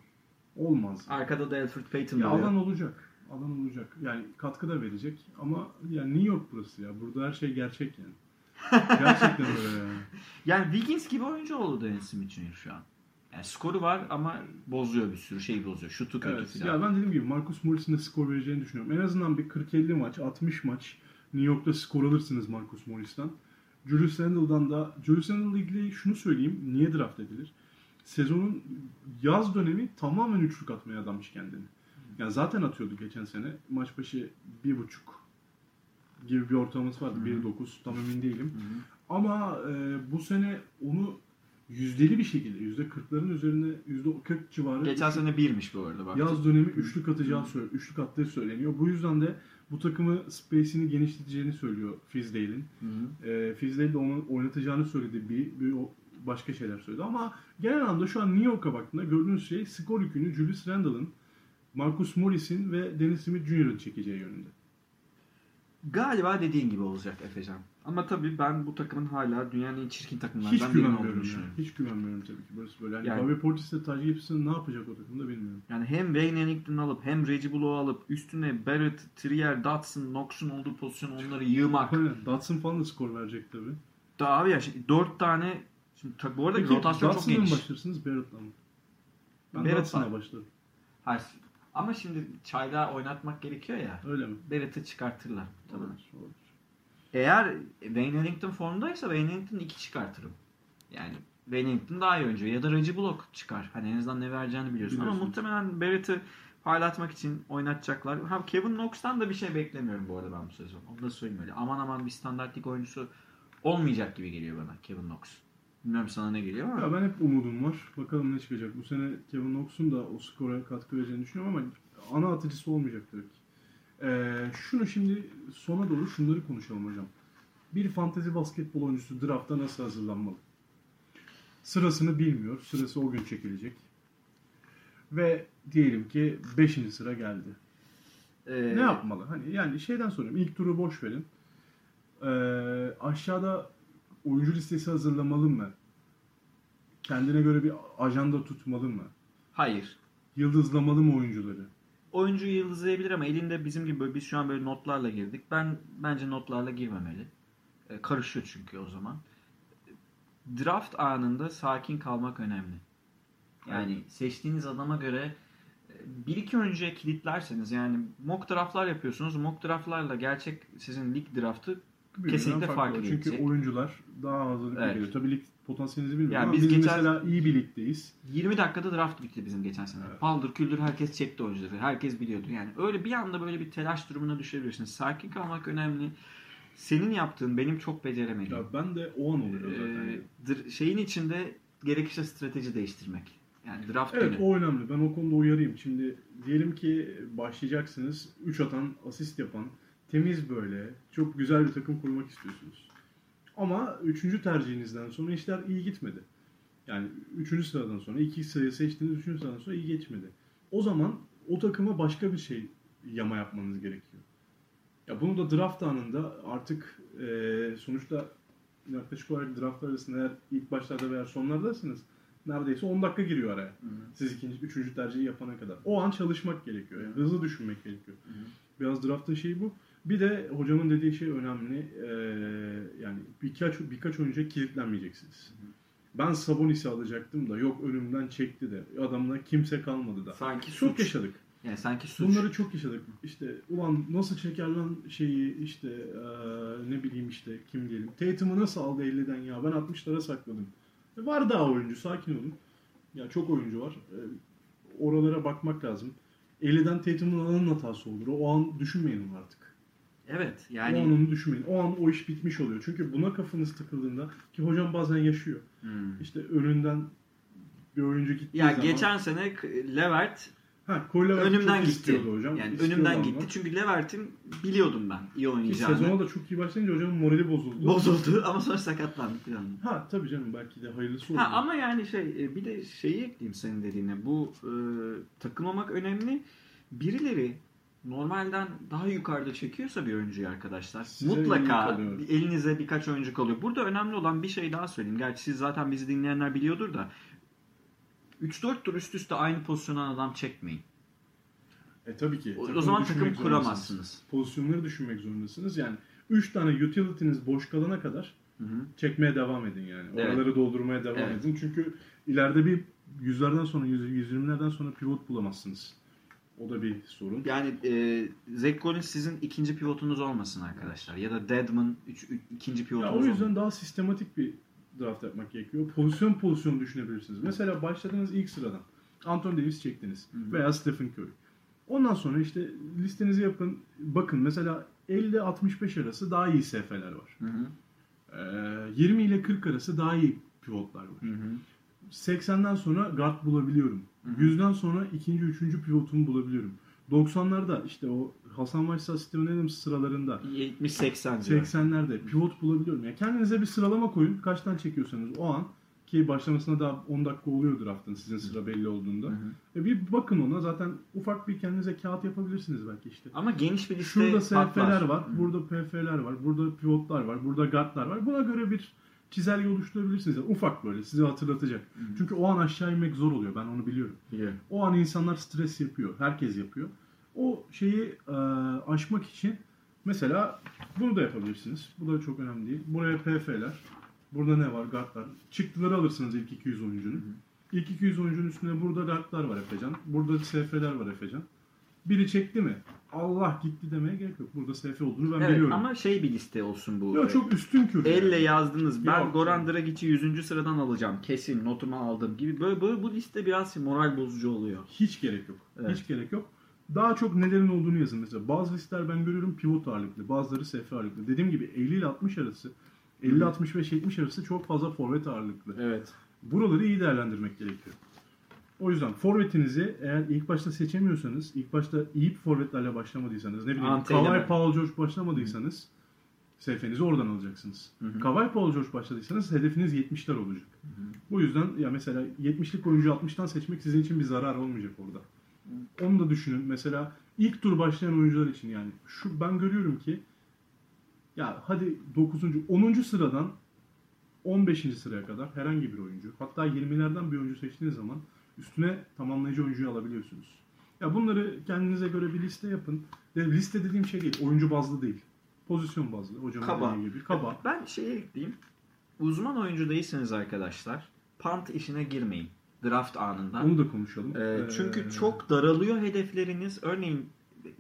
[0.56, 1.06] Olmaz.
[1.08, 3.08] Arkada da Alfred Payton Ya alan olacak.
[3.30, 3.96] Alan olacak.
[4.02, 7.00] Yani katkı da verecek ama yani New York burası ya.
[7.00, 8.12] Burada her şey gerçek yani.
[8.70, 9.92] Gerçekten öyle yani.
[10.46, 12.52] Yani Wiggins gibi oyuncu oldu Dennis Smith Jr.
[12.54, 12.80] şu an.
[13.32, 14.36] Yani skoru var ama
[14.66, 15.92] bozuyor bir sürü şey bozuyor.
[15.92, 16.48] Şutu kötü Evet.
[16.48, 16.66] filan.
[16.66, 18.92] Ya ben dediğim gibi Marcus Morris'in de skor vereceğini düşünüyorum.
[18.92, 20.96] En azından bir 40-50 maç, 60 maç
[21.34, 23.30] New York'ta skor alırsınız Marcus Morris'ten.
[23.86, 26.60] Julius Randle'dan da Julius Randle'la ilgili şunu söyleyeyim.
[26.66, 27.52] Niye draft edilir?
[28.04, 28.62] Sezonun
[29.22, 31.64] yaz dönemi tamamen üçlük atmaya adamış kendini.
[32.18, 33.46] Yani zaten atıyordu geçen sene.
[33.70, 34.30] Maç başı
[34.64, 35.21] bir buçuk
[36.28, 37.18] gibi bir ortalaması vardı.
[37.26, 38.52] 1.9 tam emin değilim.
[39.08, 41.20] Ama e, bu sene onu
[41.68, 46.16] yüzdeli bir şekilde yüzde 40'ların üzerine yüzde 40 civarı Geçen sene birmiş bu arada bak.
[46.16, 48.74] Yaz dönemi üçlük atacağı söyle, üçlük attığı söyleniyor.
[48.78, 49.34] Bu yüzden de
[49.70, 52.64] bu takımı space'ini genişleteceğini söylüyor Fizdale'in.
[53.24, 55.28] E, Fizdale de onu oynatacağını söyledi.
[55.28, 55.90] Bir, bir o
[56.26, 57.02] başka şeyler söyledi.
[57.02, 61.08] Ama genel anlamda şu an New York'a baktığında gördüğünüz şey skor yükünü Julius Randle'ın,
[61.74, 64.48] Marcus Morris'in ve Dennis Smith Jr.'ın çekeceği yönünde.
[65.90, 67.58] Galiba dediğin gibi olacak Efecan.
[67.84, 71.22] Ama tabii ben bu takımın hala dünyanın en çirkin Hiç takımlardan birinin olduğunu güvenmiyorum ya.
[71.22, 71.54] düşünüyorum.
[71.58, 72.42] Hiç güvenmiyorum tabii ki.
[72.56, 72.96] Burası böyle.
[72.96, 75.62] Yani, Yani- Bobby Portis ile Taj Gibson ne yapacak o takımda bilmiyorum.
[75.68, 80.76] Yani hem Wayne Ellington alıp hem Reggie Bullock'u alıp üstüne Barrett, Trier, Dotson, Knox'un olduğu
[80.76, 81.92] pozisyon onları yığmak.
[81.92, 82.24] Aynen.
[82.26, 83.72] Dotson falan da skor verecek tabii.
[84.18, 85.62] Daha abi ya şimdi 4 tane
[85.96, 87.52] şimdi tabii bu arada rotasyon çok Dotson'la mı geniş.
[87.52, 88.46] başlarsınız Barrett'la mı?
[89.54, 90.12] Ben Barrett Dotson'la var.
[90.12, 90.46] başlarım.
[91.04, 91.22] Hayır.
[91.74, 94.00] Ama şimdi çayda oynatmak gerekiyor ya.
[94.06, 94.36] Öyle mi?
[94.50, 95.44] Barrett'ı çıkartırlar.
[95.72, 96.10] Olabilir.
[97.12, 100.32] Eğer Wayne Ellington formdaysa Wayne Ellington 2 çıkartırım.
[100.90, 101.14] Yani
[101.44, 102.46] Wayne Ellington daha iyi oyuncu.
[102.46, 103.70] Ya da Reggie Block çıkar.
[103.72, 104.96] Hani en azından ne vereceğini biliyorsun.
[104.96, 105.28] Ama Biliyorsun.
[105.28, 106.20] muhtemelen Barrett'ı
[106.64, 108.22] parlatmak için oynatacaklar.
[108.22, 110.80] Ha, Kevin Knox'tan da bir şey beklemiyorum bu arada ben bu sezon.
[110.92, 111.52] Onu da söyleyeyim öyle.
[111.52, 113.08] Aman aman bir standart lig oyuncusu
[113.62, 115.20] olmayacak gibi geliyor bana Kevin Knox.
[115.84, 116.80] Bilmiyorum sana ne geliyor ama.
[116.80, 117.76] Ya ben hep umudum var.
[117.96, 118.76] Bakalım ne çıkacak.
[118.76, 121.66] Bu sene Kevin Knox'un da o skora katkı vereceğini düşünüyorum ama
[122.18, 123.16] ana atıcısı olmayacak ki.
[124.02, 127.06] Ee, şunu şimdi sona doğru şunları konuşalım hocam.
[127.74, 130.36] Bir fantezi basketbol oyuncusu drafta nasıl hazırlanmalı?
[131.62, 132.60] Sırasını bilmiyor.
[132.60, 133.72] Sırası o gün çekilecek.
[135.12, 136.78] Ve diyelim ki 5.
[136.92, 137.48] sıra geldi.
[138.46, 139.24] Ee, Ne yapmalı?
[139.24, 140.40] Hani yani şeyden soruyorum.
[140.40, 141.24] İlk turu boş verin.
[142.22, 143.70] Ee, aşağıda
[144.24, 145.70] oyuncu listesi hazırlamalı mı?
[147.02, 149.04] Kendine göre bir ajanda tutmalı mı?
[149.52, 149.98] Hayır.
[150.36, 151.66] Yıldızlamalı mı oyuncuları?
[152.12, 155.50] oyuncu yıldızlayabilir ama elinde bizim gibi böyle, biz şu an böyle notlarla girdik.
[155.50, 157.28] Ben bence notlarla girmemeli.
[157.90, 159.16] E, karışıyor çünkü o zaman.
[160.58, 162.76] Draft anında sakin kalmak önemli.
[163.70, 165.36] Yani seçtiğiniz adama göre
[165.90, 165.94] e,
[166.26, 169.36] bir iki oyuncuya kilitlerseniz yani mock draftlar yapıyorsunuz.
[169.36, 171.80] Mock draftlarla gerçek sizin lig draftı
[172.28, 173.04] Kesinlikle farklı var.
[173.08, 174.94] Çünkü oyuncular daha hazırlıklı Evet.
[174.94, 175.12] geliyor.
[175.12, 178.12] Tabii lig potansiyelinizi bilmiyorum Yani ama biz biz, geçen- mesela iyi bir ligdeyiz.
[178.32, 180.02] 20 dakikada draft bitti bizim geçen sene.
[180.10, 180.20] Evet.
[180.20, 181.78] Paldır küldür herkes çekti oyuncuları.
[181.78, 182.46] Herkes biliyordu.
[182.52, 184.90] Yani öyle bir anda böyle bir telaş durumuna düşebilirsiniz.
[184.90, 186.10] Sakin kalmak önemli.
[186.76, 188.62] Senin yaptığın benim çok beceremediğim.
[188.62, 190.64] Ya ben de o an oluyor zaten.
[190.66, 191.54] Ee, şeyin içinde
[191.84, 193.22] gerekirse strateji değiştirmek.
[193.66, 194.42] Yani draft Evet günü.
[194.44, 194.88] o önemli.
[194.90, 195.78] Ben o konuda uyarayım.
[195.78, 198.28] Şimdi diyelim ki başlayacaksınız.
[198.44, 199.64] 3 atan, asist yapan,
[200.12, 202.90] temiz böyle, çok güzel bir takım kurmak istiyorsunuz.
[203.56, 204.42] Ama 3.
[204.42, 206.18] tercihinizden sonra işler iyi gitmedi.
[206.86, 207.66] Yani 3.
[207.66, 209.24] sıradan sonra 2 sayı seçtiğiniz 3.
[209.24, 210.30] sıradan sonra iyi geçmedi.
[210.70, 212.66] O zaman o takıma başka bir şey
[213.12, 214.22] yama yapmanız gerekiyor.
[215.08, 218.28] Ya bunu da draft anında artık e, sonuçta
[218.90, 222.02] yaklaşık olarak draft arasında eğer ilk başlarda veya sonlardasınız
[222.46, 223.72] neredeyse 10 dakika giriyor araya.
[224.14, 225.76] Siz ikinci, üçüncü tercihi yapana kadar.
[225.84, 227.02] O an çalışmak gerekiyor.
[227.02, 228.16] Yani hızlı düşünmek gerekiyor.
[228.80, 229.74] Biraz draftın şeyi bu.
[230.04, 231.78] Bir de hocamın dediği şey önemli.
[231.78, 232.06] Ee,
[233.02, 235.52] yani birkaç birkaç oyuncuya kilitlenmeyeceksiniz.
[236.14, 240.34] Ben Sabonis'i alacaktım da yok önümden çekti de adamla kimse kalmadı da.
[240.34, 240.98] Sanki Çok suç.
[241.00, 241.34] yaşadık.
[241.64, 242.28] Yani sanki suç.
[242.28, 243.02] Bunları çok yaşadık.
[243.24, 248.10] İşte ulan nasıl çeker lan şeyi işte eee, ne bileyim işte kim diyelim.
[248.18, 250.66] Tatum'u nasıl aldı 50'den ya ben 60'lara sakladım.
[251.18, 252.54] E, var daha oyuncu sakin olun.
[253.14, 253.92] Ya çok oyuncu var.
[253.92, 254.18] E,
[254.98, 256.14] oralara bakmak lazım.
[256.62, 258.26] 50'den Tatum'un alanın hatası olur.
[258.28, 259.71] O an düşünmeyin artık.
[260.28, 261.64] Evet O yani an onu düşünmeyin.
[261.68, 262.82] O an o iş bitmiş oluyor.
[262.84, 265.60] Çünkü buna kafanız takıldığında ki hocam bazen yaşıyor.
[265.80, 266.20] Hmm.
[266.22, 267.02] İşte önünden
[267.96, 268.82] bir oyuncu gittiği ya zaman.
[268.82, 269.52] geçen sene
[269.96, 270.50] Levert
[270.86, 272.18] ha, Koyla önümden gitti.
[272.18, 272.56] hocam.
[272.56, 273.24] Yani İstiyordu önümden ama.
[273.24, 273.46] gitti.
[273.48, 274.30] Çünkü Levert'in
[274.64, 275.98] biliyordum ben iyi Ki oynayacağını.
[275.98, 277.86] sezona da çok iyi başlayınca hocamın morali bozuldu.
[277.86, 279.64] Bozuldu ama sonra sakatlandı falan.
[279.82, 281.40] Ha tabii canım belki de hayırlısı oldu.
[281.42, 284.24] Ha, ama yani şey e, bir de şeyi ekleyeyim senin dediğine.
[284.24, 284.70] Bu e,
[285.40, 286.42] takılmamak önemli.
[286.92, 287.54] Birileri
[288.04, 293.62] normalden daha yukarıda çekiyorsa bir oyuncuyu arkadaşlar Size mutlaka elinize birkaç oyuncu kalıyor.
[293.62, 295.18] Burada önemli olan bir şey daha söyleyeyim.
[295.18, 297.10] Gerçi siz zaten bizi dinleyenler biliyordur da
[298.42, 300.80] 3-4 tur üst üste aynı pozisyondan adam çekmeyin.
[302.06, 302.56] E tabii ki.
[302.58, 304.22] O, o zaman takım kuramazsınız.
[304.30, 305.76] Pozisyonları düşünmek zorundasınız.
[305.76, 305.96] Yani
[306.30, 308.86] 3 tane utility'niz boş kalana kadar Hı hı.
[308.96, 310.08] çekmeye devam edin yani.
[310.14, 310.28] Evet.
[310.28, 311.40] Oraları doldurmaya devam Evet.
[311.40, 311.56] edin.
[311.60, 311.94] Çünkü
[312.26, 312.84] ileride bir
[313.20, 315.94] yüzlerden sonra, yüz, 120'lerden sonra pivot bulamazsınız.
[316.66, 317.42] O da bir sorun.
[317.44, 321.16] Yani e, Zach Collins sizin ikinci pivotunuz olmasın arkadaşlar.
[321.16, 323.30] Ya da Deadman üç, üç- ikinci pivotunuz Ya o olmasın.
[323.30, 324.54] yüzden daha sistematik bir
[325.00, 325.88] draft yapmak gerekiyor.
[325.88, 327.42] Pozisyon pozisyon düşünebilirsiniz.
[327.42, 328.80] Mesela başladığınız ilk sıradan
[329.24, 330.52] Anthony Davis çektiniz Hı.
[330.52, 331.30] veya Stephen Curry.
[331.88, 333.78] Ondan sonra işte listenizi yapın.
[333.98, 337.36] Bakın mesela 50-65 arası daha iyi SF'ler var.
[337.38, 337.66] Hı hı.
[338.32, 341.20] Ee, 20 ile 40 arası daha iyi pivotlar var.
[341.22, 341.48] Hı hı.
[342.12, 344.02] 80'den sonra guard bulabiliyorum.
[344.24, 344.44] Hı hı.
[344.44, 346.70] 100'den sonra ikinci, üçüncü pivotumu bulabiliyorum.
[347.10, 350.40] 90'larda işte o Hasan Whiteside, Steven Adams sıralarında
[350.80, 351.60] 70-80 diyor.
[351.60, 353.04] 80'lerde pivot bulabiliyorum.
[353.04, 354.38] Yani kendinize bir sıralama koyun.
[354.38, 355.66] Kaçtan çekiyorsanız o an
[356.06, 359.26] ki başlamasına daha 10 dakika oluyor draftın sizin sıra belli olduğunda.
[359.26, 359.80] Hı hı.
[359.80, 363.30] E bir bakın ona zaten ufak bir kendinize kağıt yapabilirsiniz belki işte.
[363.34, 364.40] Ama geniş bir liste Şurada.
[364.40, 365.38] SF'ler var, Hı.
[365.38, 368.26] burada PF'ler var, burada pivotlar var, burada guardlar var.
[368.26, 368.92] Buna göre bir
[369.32, 370.36] çizelge oluşturabilirsiniz.
[370.36, 371.80] Yani ufak böyle sizi hatırlatacak.
[371.80, 372.00] Hı.
[372.18, 373.54] Çünkü o an aşağı inmek zor oluyor.
[373.54, 374.16] Ben onu biliyorum.
[374.32, 374.56] Biliyorum.
[374.70, 376.14] O an insanlar stres yapıyor.
[376.18, 376.88] Herkes yapıyor.
[377.34, 378.32] O şeyi e,
[378.86, 379.56] aşmak için
[380.04, 380.62] mesela
[381.00, 381.88] bunu da yapabilirsiniz.
[381.98, 382.80] Bu da çok önemli değil.
[382.86, 383.78] Buraya PF'ler.
[384.32, 384.84] Burada ne var?
[384.84, 385.24] Guardlar.
[385.50, 387.36] Çıktıları alırsınız ilk 200 oyuncunun.
[387.72, 389.96] İlk 200 oyuncunun üstünde burada guardlar var Efecan.
[390.06, 391.42] Burada SF'ler var Efecan.
[392.06, 392.76] Biri çekti mi?
[393.12, 394.48] Allah gitti demeye gerek yok.
[394.54, 395.72] Burada SF olduğunu ben Evet biliyorum.
[395.72, 397.16] ama şey bir liste olsun bu.
[397.16, 398.04] Yok çok üstün kür.
[398.06, 398.42] Elle yani.
[398.42, 399.06] yazdınız.
[399.06, 399.32] Ben Yok.
[399.32, 400.46] Goran Dragic'i 100.
[400.46, 401.16] sıradan alacağım.
[401.22, 402.60] Kesin notumu aldım gibi.
[402.60, 404.78] Böyle, böyle bu liste biraz moral bozucu oluyor.
[404.90, 405.58] Hiç gerek yok.
[405.80, 405.96] Evet.
[405.96, 406.48] Hiç gerek yok.
[406.94, 408.48] Daha çok nelerin olduğunu yazın mesela.
[408.48, 411.26] Bazı listeler ben görüyorum pivot ağırlıklı, bazıları SF ağırlıklı.
[411.26, 412.72] Dediğim gibi 50 ile 60 arası,
[413.22, 415.76] 50 65 70 arası çok fazla forvet ağırlıklı.
[415.80, 416.12] Evet.
[416.42, 417.96] Buraları iyi değerlendirmek gerekiyor.
[418.82, 423.90] O yüzden forvetinizi eğer ilk başta seçemiyorsanız, ilk başta iyi bir forvetlerle başlamadıysanız, ne bileyim
[423.90, 424.46] Anteyle Kawhi mi?
[424.46, 425.88] Paul George başlamadıysanız
[426.58, 427.92] SF'nizi oradan alacaksınız.
[428.22, 430.66] Kawhi Paul George başladıysanız hedefiniz 70'ler olacak.
[431.30, 435.20] Bu yüzden ya mesela 70'lik oyuncu 60'tan seçmek sizin için bir zarar olmayacak orada.
[436.06, 436.64] Onu da düşünün.
[436.66, 440.20] Mesela ilk tur başlayan oyuncular için yani şu ben görüyorum ki
[441.36, 442.42] ya hadi 9.
[442.68, 442.92] 10.
[442.92, 443.52] sıradan
[444.44, 444.98] 15.
[444.98, 448.18] sıraya kadar herhangi bir oyuncu hatta 20'lerden bir oyuncu seçtiğiniz zaman
[448.58, 450.58] üstüne tamamlayıcı oyuncuyu alabiliyorsunuz.
[451.00, 453.02] Ya bunları kendinize göre bir liste yapın.
[453.36, 454.38] Ve liste dediğim şey değil.
[454.46, 455.20] Oyuncu bazlı değil.
[455.68, 456.38] Pozisyon bazlı.
[456.38, 456.96] Hocam Kaba.
[456.96, 457.24] gibi.
[457.24, 457.60] Kaba.
[457.64, 458.56] Ben şeye ekleyeyim.
[459.20, 462.48] Uzman oyuncu değilseniz arkadaşlar punt işine girmeyin.
[462.84, 463.62] Draft anında.
[463.62, 464.36] Onu da konuşalım.
[464.36, 466.78] Ee, çünkü Ee, çok daralıyor hedefleriniz.
[466.82, 467.28] Örneğin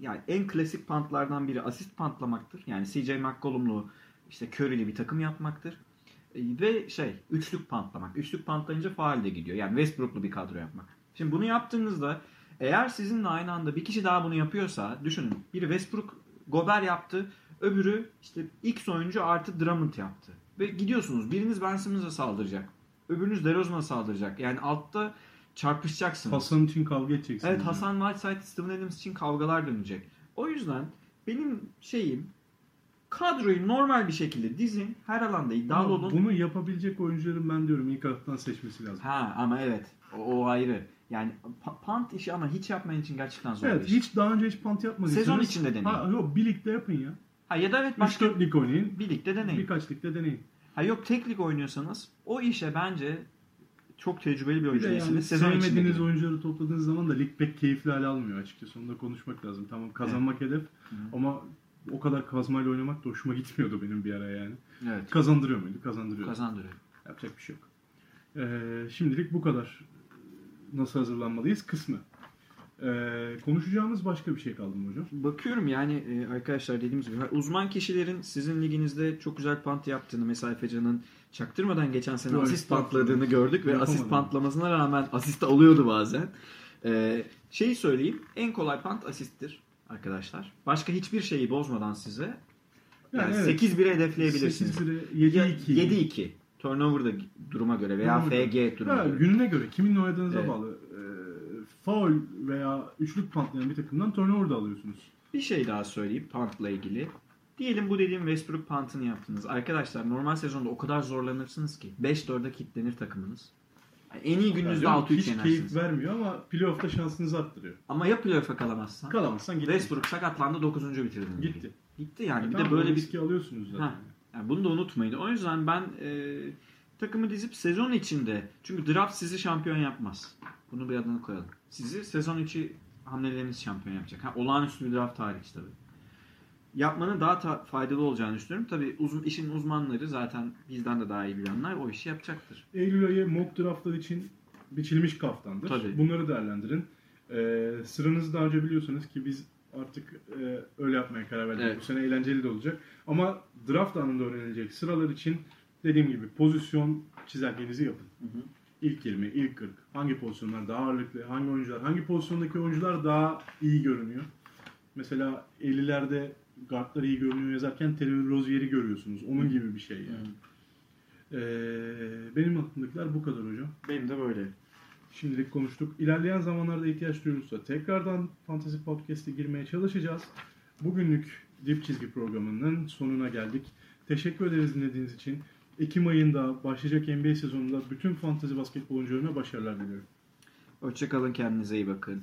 [0.00, 2.62] yani en klasik pantlardan biri asist pantlamaktır.
[2.66, 3.86] Yani CJ McCollum'lu
[4.30, 5.78] işte Curry'li bir takım yapmaktır.
[6.34, 8.16] Ee, Ve şey üçlük pantlamak.
[8.16, 9.56] Üçlük pantlayınca faal de gidiyor.
[9.56, 10.86] Yani Westbrook'lu bir kadro yapmak.
[11.14, 12.20] Şimdi bunu yaptığınızda
[12.60, 15.44] eğer sizinle aynı anda bir kişi daha bunu yapıyorsa düşünün.
[15.54, 16.16] Biri Westbrook
[16.48, 17.32] Gober yaptı.
[17.60, 20.32] Öbürü işte X oyuncu artı Drummond yaptı.
[20.58, 21.32] Ve gidiyorsunuz.
[21.32, 22.68] Biriniz Ben Simmons'a saldıracak.
[23.08, 24.40] Öbürünüz DeRozan'a saldıracak.
[24.40, 25.14] Yani altta
[25.54, 26.36] çarpışacaksınız.
[26.36, 27.54] Hasan için kavga edeceksiniz.
[27.54, 27.62] Evet.
[27.66, 30.02] Hasan Whiteside, Steven Adams için kavgalar dönecek.
[30.36, 30.86] O yüzden
[31.26, 32.26] benim şeyim
[33.18, 34.96] kadroyu normal bir şekilde dizin.
[35.06, 36.10] Her alanda iddialı Ama olun.
[36.12, 39.04] Bunu yapabilecek oyuncuların ben diyorum ilk haftadan seçmesi lazım.
[39.04, 39.86] Ha ama evet.
[40.18, 40.86] O, o ayrı.
[41.10, 41.32] Yani
[41.64, 43.92] pa- punt işi ama hiç yapmayan için gerçekten zor Evet bir iş.
[43.94, 45.26] hiç daha önce hiç pant yapmadıysanız.
[45.26, 45.84] Sezon içinde deneyin.
[45.84, 47.14] Ha, yok bir ligde yapın ya.
[47.48, 48.98] Ha ya da evet başka 3-4 lig oynayın.
[48.98, 49.60] birlikte deneyin.
[49.60, 50.40] Birkaç ligde deneyin.
[50.74, 53.18] Ha yok tek lig oynuyorsanız o işe bence
[53.98, 55.26] çok tecrübeli bir oyuncu yani değilsiniz.
[55.26, 58.80] Sezon içinde sevmediğiniz oyuncuları topladığınız zaman da lig pek keyifli hale almıyor açıkçası.
[58.80, 59.66] Onu da konuşmak lazım.
[59.70, 60.62] Tamam kazanmak hedef
[61.12, 61.40] ama
[61.90, 64.54] o kadar kazmayla oynamak da hoşuma gitmiyordu benim bir ara yani.
[64.88, 65.10] Evet.
[65.10, 65.78] Kazandırıyor muydu?
[65.84, 66.28] Kazandırıyor.
[66.28, 66.74] Kazandırıyor.
[67.08, 67.68] Yapacak bir şey yok.
[68.36, 69.84] Ee, şimdilik bu kadar.
[70.72, 71.98] Nasıl hazırlanmalıyız kısmı.
[72.82, 75.06] Ee, konuşacağımız başka bir şey kaldı mı hocam?
[75.12, 80.52] Bakıyorum yani e, arkadaşlar dediğimiz gibi uzman kişilerin sizin liginizde çok güzel pant yaptığını mesela
[80.52, 81.02] Efecan'ın
[81.32, 86.28] çaktırmadan geçen sene Yok, asist pantladığını gördük ve asist pantlamasına rağmen asist alıyordu bazen.
[86.84, 89.62] E, şeyi söyleyeyim en kolay pant asisttir
[89.92, 90.52] arkadaşlar.
[90.66, 92.36] Başka hiçbir şeyi bozmadan size
[93.12, 93.62] yani, Yani evet.
[93.62, 94.76] 8-1'e hedefleyebilirsiniz.
[94.76, 95.56] 8-1'e, 7-2.
[95.68, 96.28] 7-2
[96.58, 97.18] turnover da
[97.50, 98.46] duruma göre veya göre.
[98.46, 99.16] FG duruma Ha, göre.
[99.18, 100.48] gününe göre, kiminle oynadığınıza Evet.
[100.48, 100.70] bağlı.
[100.70, 101.02] Ee,
[101.84, 102.12] foul
[102.48, 104.96] veya üçlük pantlayan bir takımdan turnover da alıyorsunuz.
[105.34, 107.08] Bir şey daha söyleyeyim puntla ilgili.
[107.58, 109.46] Diyelim bu dediğim Westbrook punt'ını yaptınız.
[109.46, 113.48] Arkadaşlar normal sezonda o kadar zorlanırsınız ki 5-4'e kilitlenir takımınız.
[114.14, 115.42] Yani en iyi gününüzde Yani 6-3 hiç yenersiniz.
[115.42, 117.74] keyif vermiyor ama playoff'ta şansınızı arttırıyor.
[117.88, 119.10] Ama ya playoff'a kalamazsan?
[119.10, 119.66] Kalamazsan gitti.
[119.72, 121.04] Westbrook sakatlandı 9.
[121.04, 121.42] bitirdin.
[121.42, 121.52] ligi.
[121.52, 121.70] Gitti.
[121.98, 122.46] Gitti yani.
[122.48, 123.84] Bir Tamam, de böyle bir riski alıyorsunuz zaten.
[123.84, 123.94] Ha.
[124.34, 125.12] Yani bunu da unutmayın.
[125.12, 126.38] O yüzden ben e,
[126.98, 130.34] takımı dizip sezon içinde çünkü draft sizi şampiyon yapmaz.
[130.72, 131.46] Bunu bir adını koyalım.
[131.70, 132.72] Sizi sezon içi
[133.04, 134.24] hamleleriniz şampiyon yapacak.
[134.24, 135.64] Ha, olağanüstü bir draft hariç tabii.
[136.74, 138.66] Yapmanın daha ta- faydalı olacağını düşünüyorum.
[138.70, 142.64] Tabii uzun, işin uzmanları zaten bizden de daha iyi bilenler o işi yapacaktır.
[142.74, 144.28] Eylül ayı mock draftlar için
[144.70, 145.68] biçilmiş kaftandır.
[145.68, 145.98] Tabii.
[145.98, 146.84] Bunları değerlendirin.
[147.30, 149.46] Ee, sıranızı daha önce biliyorsunuz ki biz
[149.80, 151.62] artık e, öyle yapmaya karar verdik.
[151.64, 151.76] Evet.
[151.80, 152.78] Bu sene eğlenceli de olacak.
[153.06, 155.36] Ama draft anında öğrenilecek sıralar için
[155.84, 158.06] dediğim gibi pozisyon çizelgenizi yapın.
[158.82, 159.70] İlk 20, ilk 40.
[159.92, 164.22] Hangi pozisyonlar daha ağırlıklı, hangi oyuncular, hangi pozisyondaki oyuncular daha iyi görünüyor.
[164.94, 166.32] Mesela 50'lerde
[166.68, 169.22] guardlar iyi görünüyor yazarken Terry Rozier'i görüyorsunuz.
[169.28, 170.28] Onun gibi bir şey yani.
[171.32, 173.68] Ee, benim aklımdakiler bu kadar hocam.
[173.88, 174.48] Benim de böyle.
[175.12, 175.94] Şimdilik konuştuk.
[175.98, 180.22] İlerleyen zamanlarda ihtiyaç duyulursa tekrardan Fantasy Podcast'e girmeye çalışacağız.
[180.80, 183.66] Bugünlük Dip Çizgi programının sonuna geldik.
[184.08, 185.38] Teşekkür ederiz dinlediğiniz için.
[185.78, 190.06] Ekim ayında başlayacak NBA sezonunda bütün fantasy basketbol oyuncularına başarılar diliyorum.
[190.80, 192.22] Hoşçakalın kendinize iyi bakın.